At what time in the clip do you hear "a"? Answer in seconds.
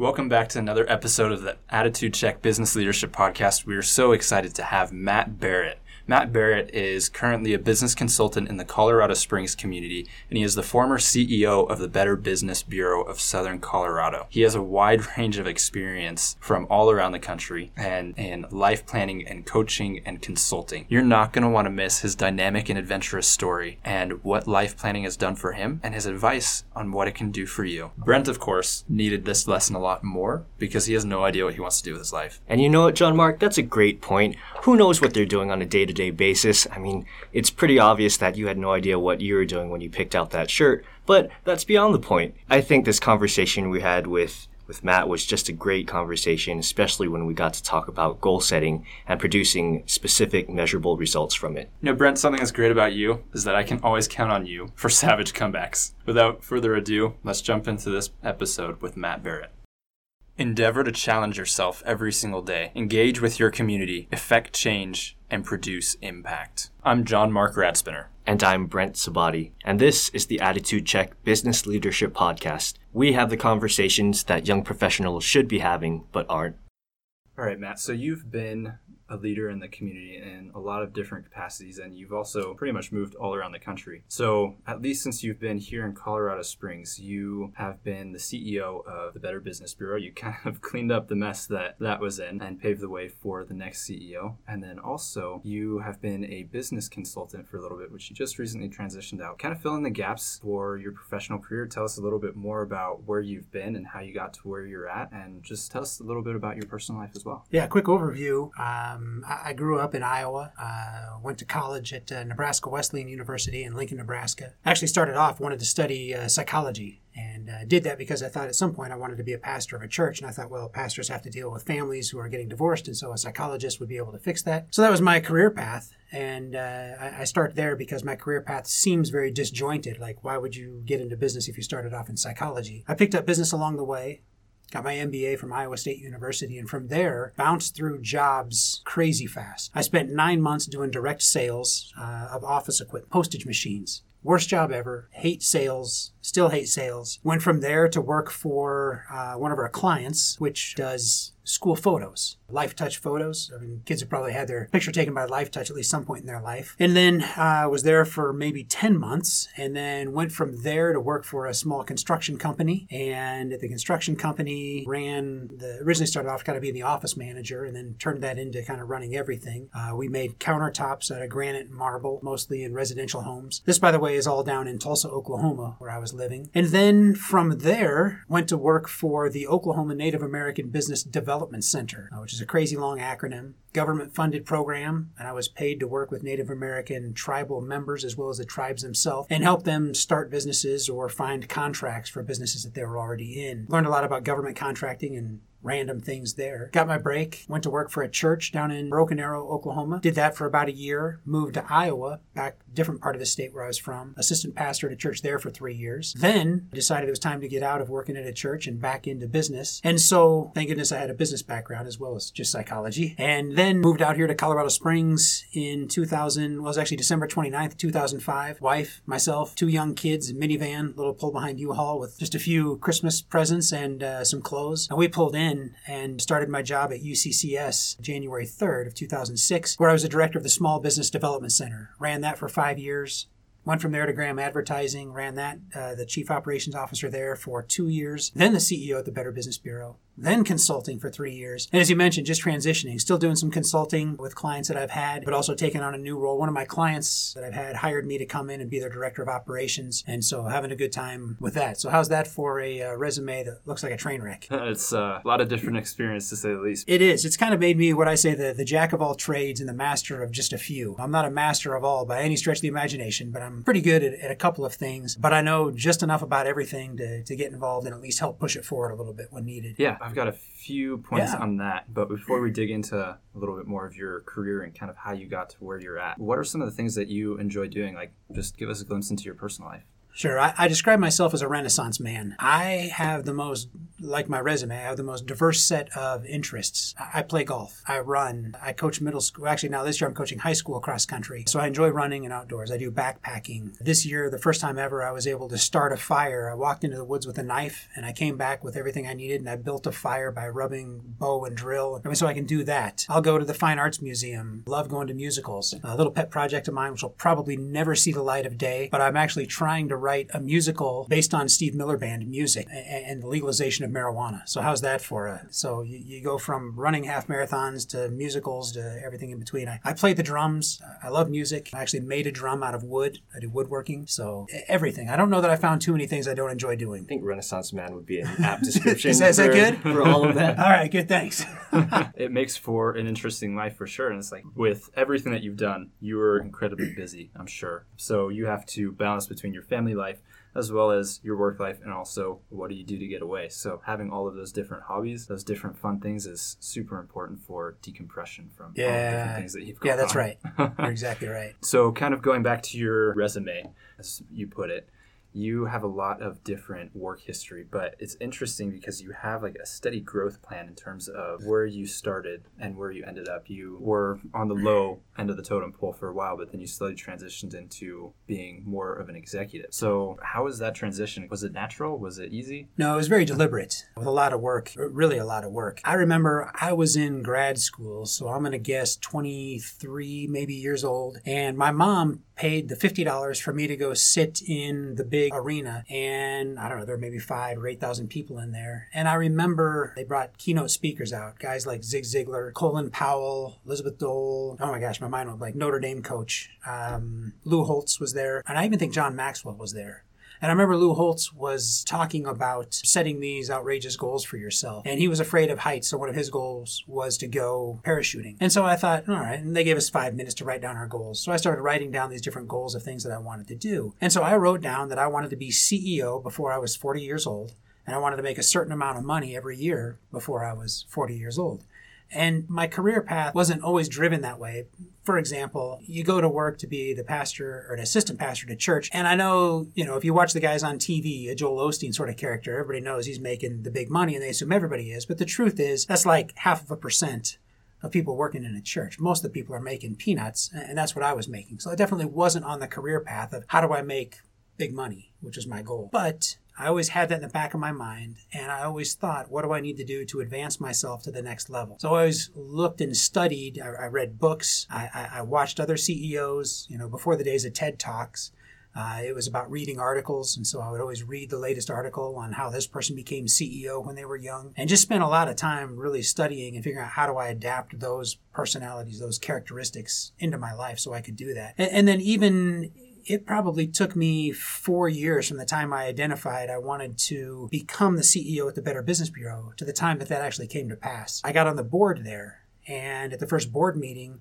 7.52-7.58, 14.54-14.62, 29.76-29.78, 33.58-33.62, 35.62-35.66, 45.48-45.52, 79.10-79.16, 80.54-80.58, 96.24-96.44, 97.58-97.62, 101.98-102.02, 106.00-106.04, 119.32-119.38, 119.82-119.88, 123.12-123.18, 161.46-161.54, 182.40-182.46, 193.86-193.90, 198.02-198.08, 200.68-200.72, 204.92-204.96, 208.24-208.32, 211.10-211.14, 222.36-222.38, 245.94-245.98, 250.72-250.76, 252.60-252.82, 253.92-253.96, 255.24-255.26, 260.52-260.58, 261.24-261.30, 264.30-264.36, 268.90-268.96, 270.28-270.32, 272.98-273.18, 278.80-278.84, 281.42-281.48, 295.92-295.96, 297.38-297.44, 299.86-299.92, 305.84-305.96, 310.32-310.40, 315.26-315.46, 322.26-322.32, 355.82-355.88, 359.62-359.66, 366.08-366.14, 374.06-374.10, 375.18-375.24, 418.36-418.42, 431.30-431.34, 436.70-436.76, 438.56-438.62, 465.02-465.08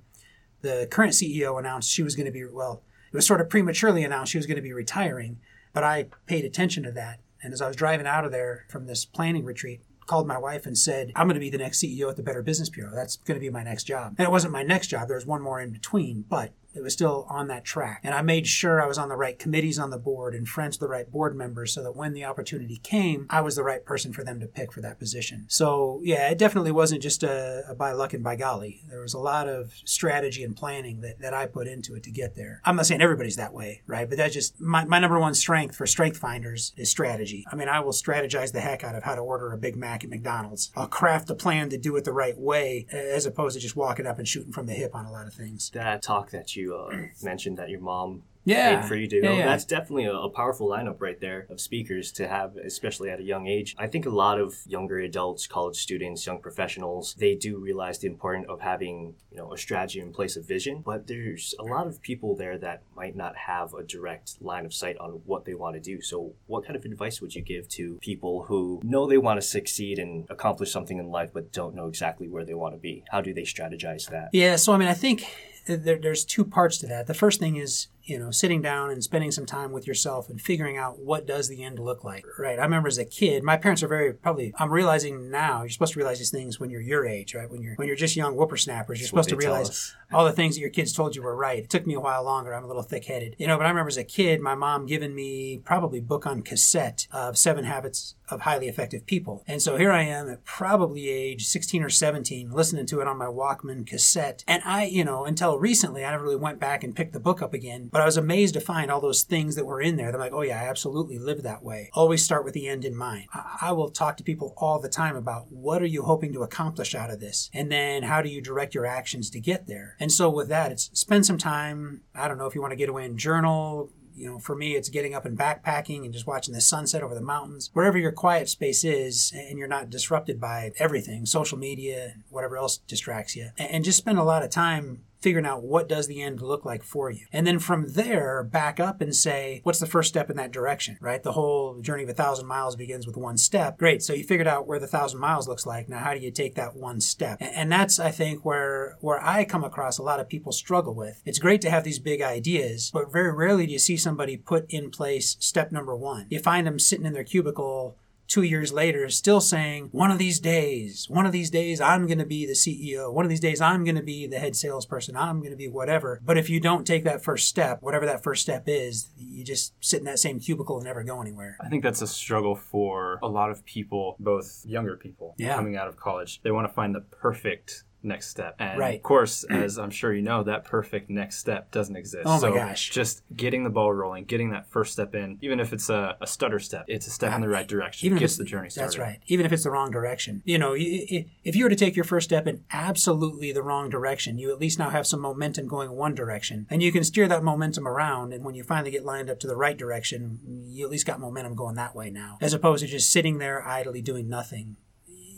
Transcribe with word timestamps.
the 0.62 0.88
current 0.90 1.14
CEO 1.14 1.60
announced 1.60 1.92
she 1.92 2.02
was 2.02 2.16
going 2.16 2.28
to 2.28 2.32
be, 2.32 2.46
well, 2.46 2.82
it 3.12 3.16
was 3.16 3.28
sort 3.28 3.42
of 3.42 3.50
prematurely 3.50 4.06
announced 4.06 4.32
she 4.32 4.38
was 4.38 4.48
going 4.48 4.56
to 4.56 4.62
be 4.62 4.74
retiring, 4.74 5.40
but 5.74 5.84
I 5.84 6.08
paid 6.26 6.46
attention 6.46 6.84
to 6.84 6.92
that. 6.94 7.20
And 7.44 7.54
as 7.54 7.62
I 7.62 7.68
was 7.68 7.76
driving 7.76 8.08
out 8.08 8.24
of 8.24 8.32
there 8.32 8.66
from 8.70 8.88
this 8.88 9.04
planning 9.04 9.44
retreat, 9.44 9.82
called 10.08 10.26
my 10.26 10.38
wife 10.38 10.66
and 10.66 10.78
said, 10.78 11.12
I'm 11.16 11.28
going 11.28 11.36
to 11.36 11.42
be 11.42 11.50
the 11.50 11.58
next 11.58 11.84
CEO 11.84 12.10
at 12.10 12.16
the 12.16 12.24
Better 12.24 12.42
Business 12.42 12.70
Bureau. 12.70 12.92
That's 12.96 13.18
going 13.18 13.38
to 13.38 13.42
be 13.42 13.50
my 13.50 13.64
next 13.64 13.84
job. 13.84 14.16
And 14.18 14.26
it 14.26 14.32
wasn't 14.32 14.54
my 14.54 14.64
next 14.64 14.88
job. 14.88 15.08
There 15.08 15.18
was 15.18 15.26
one 15.26 15.42
more 15.42 15.60
in 15.60 15.72
between, 15.72 16.24
but 16.28 16.54
it 16.78 16.84
was 16.84 16.94
still 16.94 17.26
on 17.30 17.48
that 17.48 17.66
track. 17.66 18.02
And 18.04 18.14
I 18.14 18.22
made 18.22 18.48
sure 18.48 18.82
I 18.82 18.88
was 18.88 18.98
on 18.98 19.10
the 19.10 19.16
right 19.16 19.38
committees 19.38 19.80
on 19.80 19.90
the 19.90 19.98
board 19.98 20.36
and 20.36 20.48
friends 20.48 20.76
with 20.76 20.88
the 20.88 20.92
right 20.92 21.10
board 21.10 21.36
members 21.36 21.74
so 21.74 21.84
that 21.84 21.96
when 21.96 22.14
the 22.14 22.26
opportunity 22.26 22.78
came, 22.78 23.26
I 23.30 23.42
was 23.42 23.56
the 23.56 23.64
right 23.64 23.84
person 23.84 24.14
for 24.14 24.24
them 24.24 24.40
to 24.40 24.48
pick 24.48 24.72
for 24.72 24.82
that 24.82 25.00
position. 25.00 25.46
So, 25.50 26.00
yeah, 26.04 26.30
it 26.30 26.38
definitely 26.38 26.72
wasn't 26.72 27.02
just 27.02 27.24
a, 27.24 27.64
a 27.68 27.76
by 27.76 27.92
luck 27.94 28.14
and 28.14 28.24
by 28.24 28.36
golly. 28.36 28.82
There 28.90 29.02
was 29.02 29.14
a 29.14 29.20
lot 29.20 29.50
of 29.50 29.74
strategy 29.86 30.44
and 30.44 30.56
planning 30.56 31.02
that, 31.02 31.20
that 31.20 31.34
I 31.34 31.48
put 31.48 31.68
into 31.68 31.96
it 31.96 32.04
to 32.04 32.12
get 32.12 32.36
there. 32.36 32.62
I'm 32.64 32.76
not 32.76 32.86
saying 32.86 33.02
everybody's 33.02 33.38
that 33.38 33.54
way, 33.54 33.82
right? 33.88 34.08
But 34.08 34.18
that's 34.18 34.34
just 34.34 34.60
my, 34.62 34.86
my 34.86 35.00
number 35.00 35.20
one 35.20 35.34
strength 35.34 35.76
for 35.76 35.88
strength 35.88 36.18
finders 36.18 36.74
is 36.78 36.92
strategy. 36.92 37.46
I 37.52 37.56
mean, 37.56 37.70
I 37.70 37.80
will 37.80 37.92
strategize 37.92 38.52
the 38.52 38.62
heck 38.62 38.84
out 38.84 38.96
of 38.96 39.04
how 39.04 39.16
to 39.16 39.22
order 39.22 39.52
a 39.52 39.58
Big 39.58 39.76
Mac 39.76 40.04
at 40.04 40.10
McDonald's. 40.10 40.72
I'll 40.76 40.88
craft 40.88 41.30
a 41.30 41.36
plan 41.36 41.70
to 41.70 41.78
do 41.78 41.96
it 41.96 42.04
the 42.04 42.14
right 42.14 42.38
way 42.38 42.86
as 42.92 43.26
opposed 43.26 43.56
to 43.56 43.62
just 43.62 43.76
walking 43.76 44.06
up 44.06 44.20
and 44.20 44.28
shooting 44.28 44.52
from 44.52 44.68
the 44.68 44.74
hip 44.74 44.94
on 44.94 45.06
a 45.06 45.12
lot 45.12 45.28
of 45.28 45.34
things. 45.34 45.72
That 45.72 46.02
talk 46.02 46.32
that 46.32 46.56
you 46.56 46.67
uh, 46.76 47.08
mentioned 47.24 47.58
that 47.58 47.70
your 47.70 47.82
mom 47.82 48.24
yeah. 48.48 48.80
paid 48.80 48.88
for 48.88 48.96
you 48.96 49.08
to 49.08 49.16
yeah, 49.18 49.22
go. 49.22 49.34
yeah. 49.34 49.46
That's 49.46 49.66
definitely 49.66 50.06
a, 50.06 50.14
a 50.14 50.30
powerful 50.30 50.70
lineup 50.70 51.02
right 51.02 51.20
there 51.20 51.48
of 51.50 51.60
speakers 51.60 52.12
to 52.14 52.28
have, 52.28 52.56
especially 52.58 53.10
at 53.10 53.20
a 53.20 53.24
young 53.24 53.48
age. 53.48 53.76
I 53.78 53.88
think 53.88 54.06
a 54.06 54.10
lot 54.10 54.40
of 54.40 54.56
younger 54.66 55.00
adults, 55.00 55.48
college 55.48 55.76
students, 55.76 56.26
young 56.26 56.40
professionals, 56.40 57.16
they 57.16 57.36
do 57.36 57.58
realize 57.58 58.00
the 58.00 58.08
importance 58.08 58.48
of 58.50 58.62
having, 58.62 59.16
you 59.32 59.38
know, 59.38 59.52
a 59.54 59.58
strategy 59.58 60.00
in 60.00 60.14
place 60.14 60.38
of 60.38 60.48
vision. 60.48 60.82
But 60.84 61.08
there's 61.08 61.54
a 61.60 61.64
lot 61.64 61.88
of 61.88 62.02
people 62.02 62.36
there 62.36 62.58
that 62.60 62.84
might 62.96 63.16
not 63.16 63.36
have 63.36 63.74
a 63.74 63.84
direct 63.84 64.42
line 64.42 64.66
of 64.66 64.74
sight 64.74 64.98
on 64.98 65.22
what 65.26 65.46
they 65.46 65.54
want 65.54 65.76
to 65.76 65.82
do. 65.82 66.02
So 66.02 66.34
what 66.46 66.66
kind 66.66 66.76
of 66.76 66.86
advice 66.86 67.22
would 67.22 67.36
you 67.36 67.42
give 67.42 67.68
to 67.70 68.00
people 68.02 68.44
who 68.44 68.80
know 68.84 69.08
they 69.08 69.18
want 69.18 69.42
to 69.42 69.46
succeed 69.46 70.00
and 70.00 70.26
accomplish 70.30 70.72
something 70.72 71.00
in 71.00 71.10
life 71.10 71.32
but 71.34 71.52
don't 71.52 71.76
know 71.76 71.88
exactly 71.88 72.30
where 72.30 72.46
they 72.46 72.54
want 72.54 72.76
to 72.76 72.80
be? 72.80 73.04
How 73.12 73.20
do 73.20 73.34
they 73.34 73.42
strategize 73.42 74.10
that? 74.10 74.30
Yeah, 74.32 74.56
so 74.56 74.72
I 74.72 74.78
mean, 74.78 74.88
I 74.88 74.94
think 74.94 75.26
there, 75.76 75.98
there's 75.98 76.26
two 76.26 76.44
parts 76.46 76.78
to 76.80 76.88
that. 76.88 77.08
The 77.08 77.14
first 77.14 77.40
thing 77.40 77.58
is 77.58 77.88
you 78.08 78.18
know, 78.18 78.32
sitting 78.32 78.62
down 78.62 78.90
and 78.90 79.04
spending 79.04 79.32
some 79.32 79.46
time 79.46 79.72
with 79.72 79.86
yourself 79.86 80.30
and 80.30 80.42
figuring 80.42 80.78
out 80.78 81.00
what 81.00 81.28
does 81.28 81.50
the 81.50 81.64
end 81.64 81.80
look 81.80 82.04
like. 82.04 82.26
Right. 82.40 82.58
I 82.58 82.64
remember 82.64 82.88
as 82.88 82.98
a 82.98 83.06
kid, 83.06 83.44
my 83.44 83.58
parents 83.58 83.84
are 83.84 83.88
very 83.88 84.14
probably. 84.14 84.54
I'm 84.58 84.72
realizing 84.72 85.30
now. 85.30 85.62
You're 85.62 85.70
supposed 85.70 85.94
to 85.94 86.00
realize 86.00 86.20
these 86.20 86.32
things 86.32 86.60
when 86.60 86.70
you're 86.70 86.82
your 86.82 87.06
age, 87.06 87.36
right? 87.36 87.50
When 87.50 87.62
you're 87.62 87.76
when 87.76 87.88
you're 87.88 87.98
just 87.98 88.16
young 88.16 88.34
whippersnappers, 88.34 89.00
you're 89.00 89.08
supposed 89.08 89.30
to 89.30 89.36
realize 89.36 89.96
all 90.14 90.26
the 90.26 90.32
things 90.32 90.56
that 90.56 90.62
your 90.62 90.70
kids 90.70 90.94
told 90.94 91.16
you 91.16 91.22
were 91.22 91.36
right. 91.36 91.60
It 91.60 91.70
took 91.70 91.86
me 91.86 91.94
a 91.94 92.00
while 92.00 92.24
longer. 92.24 92.54
I'm 92.54 92.64
a 92.64 92.68
little 92.68 92.84
thick 92.84 93.06
headed, 93.06 93.36
you 93.38 93.48
know. 93.48 93.58
But 93.58 93.66
I 93.66 93.70
remember 93.70 93.90
as 93.90 93.98
a 93.98 94.04
kid, 94.04 94.42
my 94.42 94.56
mom 94.56 94.86
giving 94.86 95.14
me 95.14 95.62
probably 95.66 96.00
book 96.00 96.26
on 96.26 96.42
cassette 96.42 97.08
of 97.12 97.38
Seven 97.38 97.66
Habits 97.66 98.16
of 98.30 98.42
Highly 98.42 98.68
Effective 98.68 99.06
People, 99.06 99.44
and 99.48 99.62
so 99.62 99.78
here 99.78 99.92
I 99.92 100.04
am 100.04 100.30
at 100.30 100.46
probably 100.46 101.10
age 101.10 101.46
16 101.46 101.84
or 101.84 101.90
17, 101.90 102.52
listening 102.52 102.86
to 102.88 103.02
it 103.02 103.08
on 103.08 103.18
my 103.18 103.26
Walkman 103.26 103.86
cassette. 103.86 104.44
And 104.48 104.62
I, 104.66 104.86
you 104.86 105.04
know, 105.04 105.26
until 105.26 105.60
recently, 105.60 106.06
I 106.06 106.12
never 106.12 106.24
really 106.24 106.36
went 106.36 106.60
back 106.60 106.84
and 106.84 106.96
picked 106.96 107.14
the 107.14 107.20
book 107.20 107.42
up 107.42 107.54
again. 107.54 107.90
But 107.98 108.04
I 108.04 108.06
was 108.06 108.18
amazed 108.18 108.54
to 108.54 108.60
find 108.60 108.92
all 108.92 109.02
those 109.02 109.24
things 109.24 109.56
that 109.56 109.66
were 109.66 109.82
in 109.82 109.96
there. 109.96 110.12
They're 110.12 110.22
like, 110.22 110.32
oh 110.32 110.44
yeah, 110.44 110.62
I 110.62 110.70
absolutely 110.70 111.18
live 111.18 111.42
that 111.42 111.64
way. 111.64 111.90
Always 111.94 112.24
start 112.24 112.46
with 112.46 112.54
the 112.54 112.68
end 112.68 112.86
in 112.86 112.96
mind. 112.96 113.26
I, 113.34 113.58
I 113.62 113.72
will 113.72 113.90
talk 113.90 114.18
to 114.18 114.24
people 114.24 114.54
all 114.56 114.80
the 114.80 114.88
time 114.88 115.16
about 115.16 115.52
what 115.52 115.82
are 115.82 115.88
you 115.88 116.04
hoping 116.04 116.32
to 116.34 116.44
accomplish 116.44 116.94
out 116.94 117.10
of 117.10 117.20
this, 117.20 117.50
and 117.56 117.72
then 117.72 118.04
how 118.04 118.22
do 118.22 118.30
you 118.30 118.40
direct 118.40 118.76
your 118.76 118.86
actions 118.86 119.32
to 119.32 119.40
get 119.40 119.66
there. 119.66 119.96
And 120.00 120.12
so 120.12 120.30
with 120.30 120.48
that, 120.50 120.72
it's 120.72 120.92
spend 120.94 121.26
some 121.26 121.40
time. 121.40 122.04
I 122.14 122.28
don't 122.28 122.38
know 122.38 122.46
if 122.46 122.54
you 122.54 122.62
want 122.62 122.74
to 122.74 122.78
get 122.78 122.88
away 122.88 123.04
and 123.04 123.18
journal, 123.18 123.92
you 124.14 124.28
know, 124.28 124.40
for 124.40 124.56
me, 124.56 124.76
it's 124.76 124.90
getting 124.90 125.14
up 125.14 125.26
and 125.26 125.38
backpacking 125.38 126.04
and 126.04 126.12
just 126.12 126.26
watching 126.26 126.54
the 126.54 126.62
sunset 126.62 127.04
over 127.04 127.14
the 127.14 127.22
mountains. 127.22 127.70
Wherever 127.74 127.98
your 127.98 128.12
quiet 128.12 128.50
space 128.50 128.84
is 128.84 129.32
and 129.36 129.60
you're 129.60 129.68
not 129.68 129.90
disrupted 129.92 130.40
by 130.40 130.72
everything, 130.78 131.26
social 131.26 131.58
media, 131.58 132.16
whatever 132.30 132.58
else 132.58 132.78
distracts 132.78 133.36
you, 133.36 133.50
and 133.58 133.84
just 133.84 134.00
spend 134.00 134.18
a 134.18 134.24
lot 134.24 134.44
of 134.44 134.50
time 134.50 135.04
figuring 135.20 135.46
out 135.46 135.64
what 135.64 135.90
does 135.90 136.08
the 136.08 136.22
end 136.22 136.42
look 136.42 136.66
like 136.66 136.84
for 136.84 137.10
you. 137.10 137.26
And 137.32 137.46
then 137.46 137.60
from 137.60 137.90
there, 137.90 138.44
back 138.44 138.80
up 138.80 139.02
and 139.02 139.16
say, 139.16 139.62
what's 139.64 139.80
the 139.80 139.86
first 139.86 140.10
step 140.10 140.30
in 140.30 140.38
that 140.38 140.52
direction, 140.52 140.98
right? 141.02 141.22
The 141.22 141.34
whole 141.34 141.80
journey 141.82 142.04
of 142.04 142.10
a 142.10 142.14
thousand 142.14 142.48
miles 142.48 142.76
begins 142.76 143.08
with 143.08 143.18
one 143.18 143.38
step. 143.38 143.78
Great. 143.78 144.04
So 144.04 144.14
you 144.14 144.24
figured 144.24 144.48
out 144.48 144.68
where 144.68 144.80
the 144.80 144.88
thousand 144.88 145.20
miles 145.20 145.48
looks 145.48 145.66
like. 145.66 145.90
Now, 145.90 146.00
how 146.00 146.14
do 146.14 146.20
you 146.20 146.32
take 146.32 146.56
that 146.56 146.76
one 146.76 147.02
step? 147.02 147.38
And 147.40 147.72
that's, 147.72 148.00
I 148.00 148.12
think, 148.12 148.46
where, 148.46 148.98
where 149.00 149.24
I 149.24 149.44
come 149.44 149.64
across 149.64 149.98
a 149.98 150.04
lot 150.04 150.20
of 150.20 150.30
people 150.30 150.52
struggle 150.52 150.94
with. 150.94 151.22
It's 151.26 151.40
great 151.40 151.62
to 151.62 151.70
have 151.70 151.84
these 151.84 152.00
big 152.00 152.22
ideas, 152.22 152.92
but 152.94 153.12
very 153.12 153.32
rarely 153.32 153.66
do 153.66 153.74
you 153.74 153.80
see 153.80 153.98
somebody 153.98 154.38
put 154.38 154.66
in 154.70 154.92
place 154.92 155.38
step 155.40 155.72
number 155.72 155.96
one. 155.96 156.28
You 156.30 156.40
find 156.40 156.68
them 156.68 156.80
sitting 156.80 157.06
in 157.06 157.14
their 157.14 157.24
cubicle 157.24 157.98
two 158.28 158.44
years 158.44 158.72
later 158.74 159.06
is 159.06 159.16
still 159.16 159.42
saying, 159.42 159.90
one 159.92 160.12
of 160.12 160.18
these 160.18 160.40
days, 160.40 161.08
one 161.10 161.26
of 161.26 161.32
these 161.32 161.50
days, 161.50 161.80
I'm 161.82 162.06
going 162.08 162.18
to 162.20 162.26
be 162.26 162.46
the 162.46 162.54
CEO. 162.54 163.12
One 163.12 163.26
of 163.26 163.30
these 163.30 163.40
days, 163.40 163.62
I'm 163.62 163.84
going 163.84 163.96
to 163.96 164.04
be 164.04 164.28
the 164.28 164.40
head 164.40 164.56
salesperson. 164.56 165.16
I'm 165.16 165.40
going 165.40 165.52
to 165.52 165.58
be 165.58 165.68
whatever. 165.68 166.20
But 166.24 166.38
if 166.38 166.50
you 166.50 166.60
don't 166.60 166.86
take 166.86 167.04
that 167.06 167.24
first 167.24 167.48
step, 167.48 167.82
whatever 167.82 168.06
that 168.06 168.24
first 168.24 168.42
step 168.42 168.64
is, 168.68 169.10
you 169.18 169.44
just 169.44 169.74
sit 169.80 170.00
in 170.00 170.06
that 170.06 170.20
same 170.20 170.40
cubicle 170.40 170.78
and 170.78 170.86
never 170.86 171.04
go 171.04 171.22
anywhere. 171.22 171.58
I 171.62 171.70
think 171.70 171.84
that's 171.84 172.02
a 172.02 172.08
struggle 172.08 172.56
for 172.56 173.20
a 173.24 173.28
lot 173.28 173.50
of 173.50 173.64
people, 173.66 174.16
both 174.20 174.64
younger 174.66 174.98
people 174.98 175.36
Yeah. 175.38 175.56
coming 175.56 175.78
out 175.78 175.88
of 175.88 175.96
college. 175.98 176.42
They 176.44 176.52
want 176.52 176.68
to 176.68 176.74
find 176.74 176.94
the 176.94 177.02
perfect 177.02 177.84
next 178.08 178.30
step. 178.30 178.56
And 178.60 178.80
Right. 178.80 178.96
of 178.96 179.04
course, 179.04 179.44
as 179.44 179.78
I'm 179.78 179.90
sure 179.90 180.14
you 180.14 180.22
know, 180.22 180.44
that 180.44 180.64
perfect 180.64 181.10
next 181.10 181.38
step 181.38 181.72
doesn't 181.72 181.96
exist. 181.96 182.24
Oh 182.26 182.34
my 182.34 182.40
so 182.40 182.54
gosh. 182.54 182.90
Just 182.90 183.24
getting 183.36 183.64
the 183.64 183.70
ball 183.70 183.94
rolling, 183.94 184.26
getting 184.26 184.52
that 184.52 184.70
first 184.70 184.94
step 184.94 185.14
in, 185.16 185.38
even 185.42 185.60
if 185.60 185.74
it's 185.74 185.90
a, 185.90 186.18
a 186.22 186.28
stutter 186.28 186.60
step, 186.60 186.86
it's 186.88 187.08
a 187.08 187.12
step 187.12 187.34
in 187.34 187.42
the 187.42 187.48
ah, 187.48 187.52
right 187.52 187.68
direction. 187.68 188.06
Even 188.06 188.18
if 188.18 188.22
gets 188.22 188.34
it's 188.34 188.38
the 188.40 188.46
journey 188.46 188.70
started. 188.70 188.88
That's 188.88 188.98
right. 188.98 189.20
Even 189.28 189.46
if 189.46 189.52
it's 189.52 189.64
the 189.64 189.72
wrong 189.72 189.92
direction. 189.92 190.42
You 190.46 190.58
know, 190.58 190.76
if 190.78 191.56
you 191.56 191.64
were 191.64 191.70
to 191.70 191.76
take 191.76 191.96
your 191.96 192.06
first 192.06 192.26
step 192.26 192.48
in 192.48 192.64
absolutely 192.72 193.52
the 193.52 193.62
wrong 193.62 193.90
direction, 193.90 194.38
you 194.38 194.52
at 194.52 194.60
least 194.60 194.80
now 194.80 194.90
have 194.90 195.06
some 195.06 195.20
momentum 195.20 195.68
going 195.68 195.92
one 195.92 196.16
direction. 196.16 196.68
And 196.70 196.82
you 196.82 196.92
can 196.92 197.04
steer 197.04 197.28
that 197.28 197.44
momentum 197.44 197.88
around. 197.88 198.34
And 198.34 198.44
when 198.44 198.56
you 198.56 198.64
finally 198.64 198.92
get 198.92 199.06
lined 199.06 199.30
up 199.30 199.40
to 199.42 199.48
the 199.48 199.56
right 199.56 199.78
direction, 199.78 200.40
you 200.66 200.86
at 200.86 200.92
least 200.92 201.06
got 201.06 201.20
momentum 201.20 201.56
going 201.56 201.76
that 201.76 201.96
way 201.96 202.10
now, 202.10 202.38
as 202.42 202.54
opposed 202.54 202.84
to 202.84 202.90
just 202.90 203.12
sitting 203.12 203.38
there 203.38 203.66
idly 203.66 204.02
doing 204.02 204.28
nothing. 204.28 204.78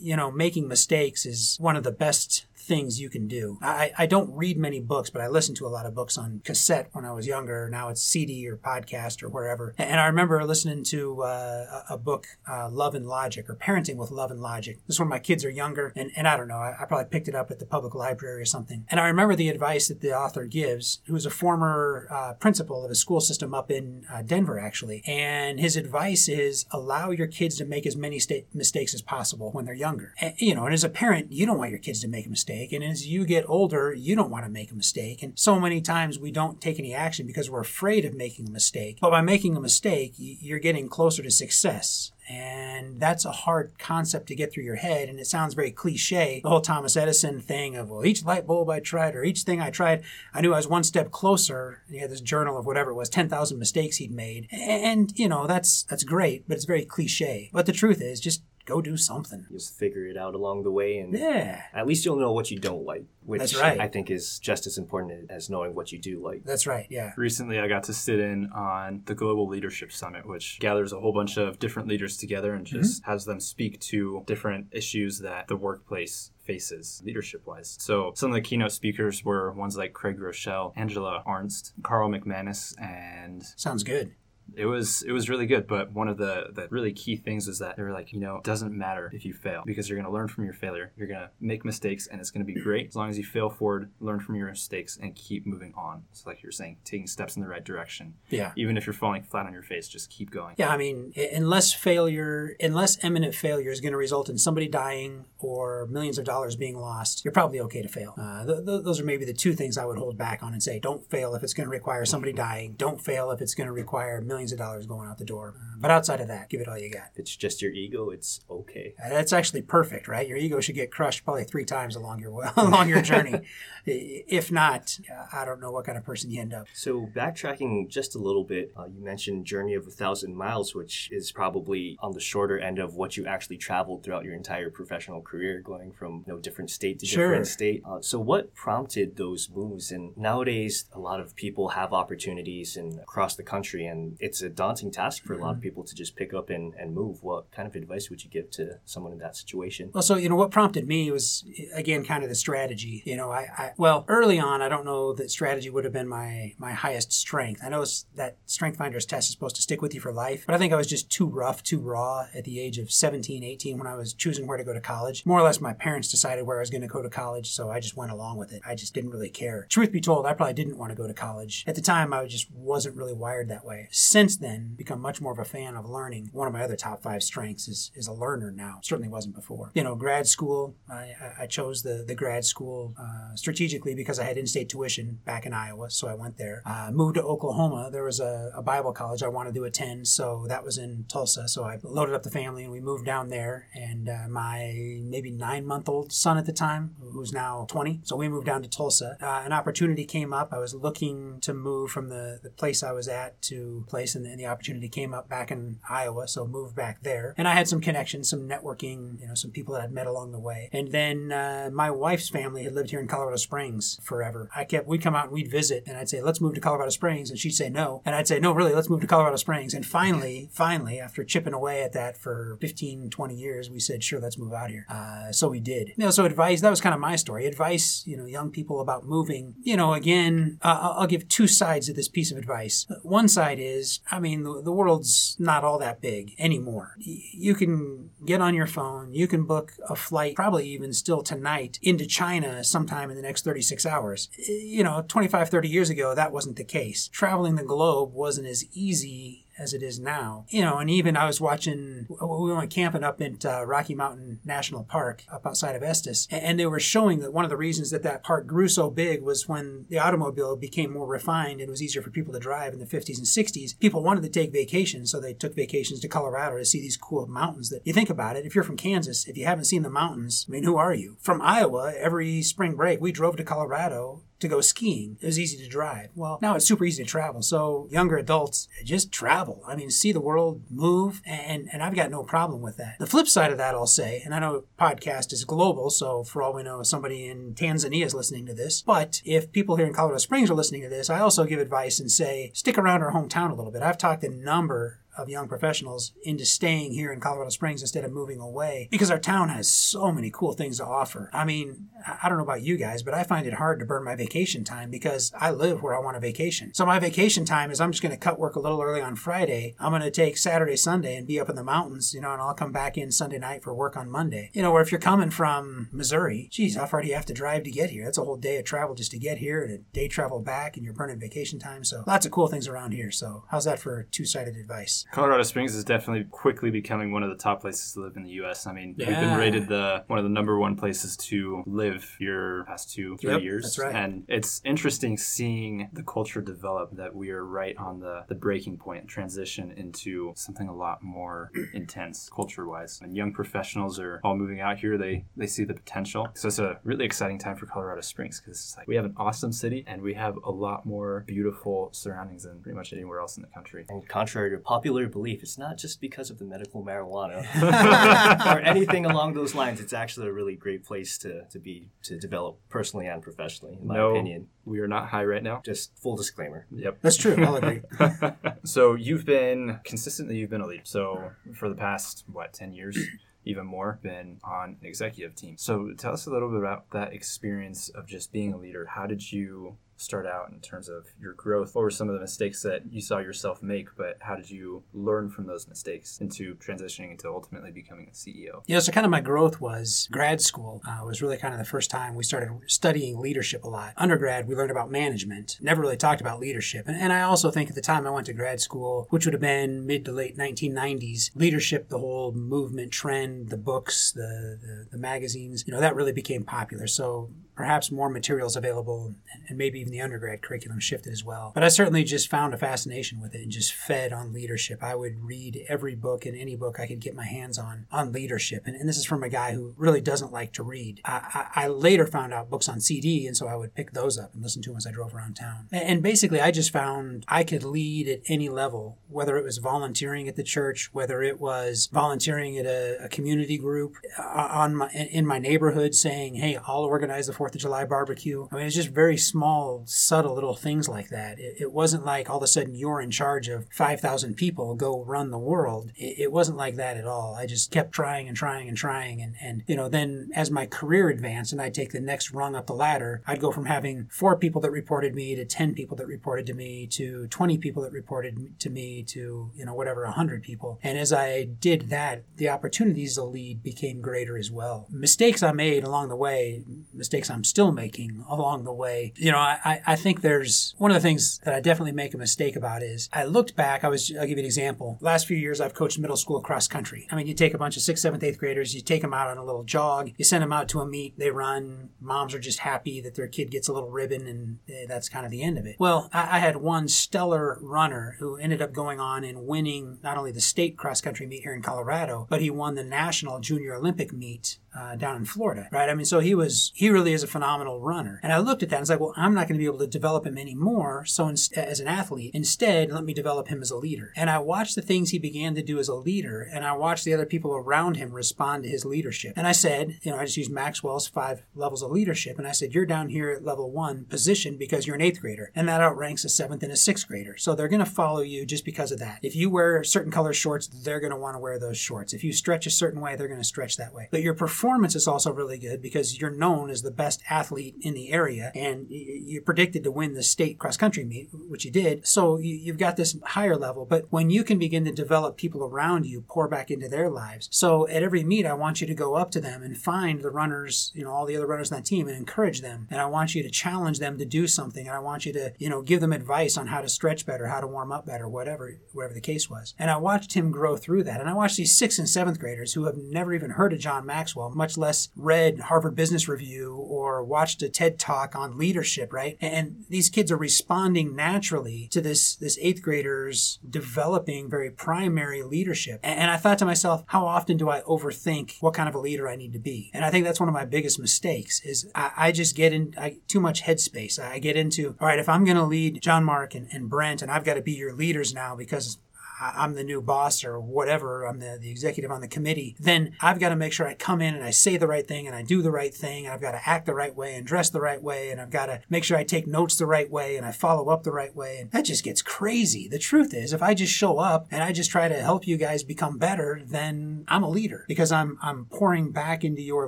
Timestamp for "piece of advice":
232.08-232.86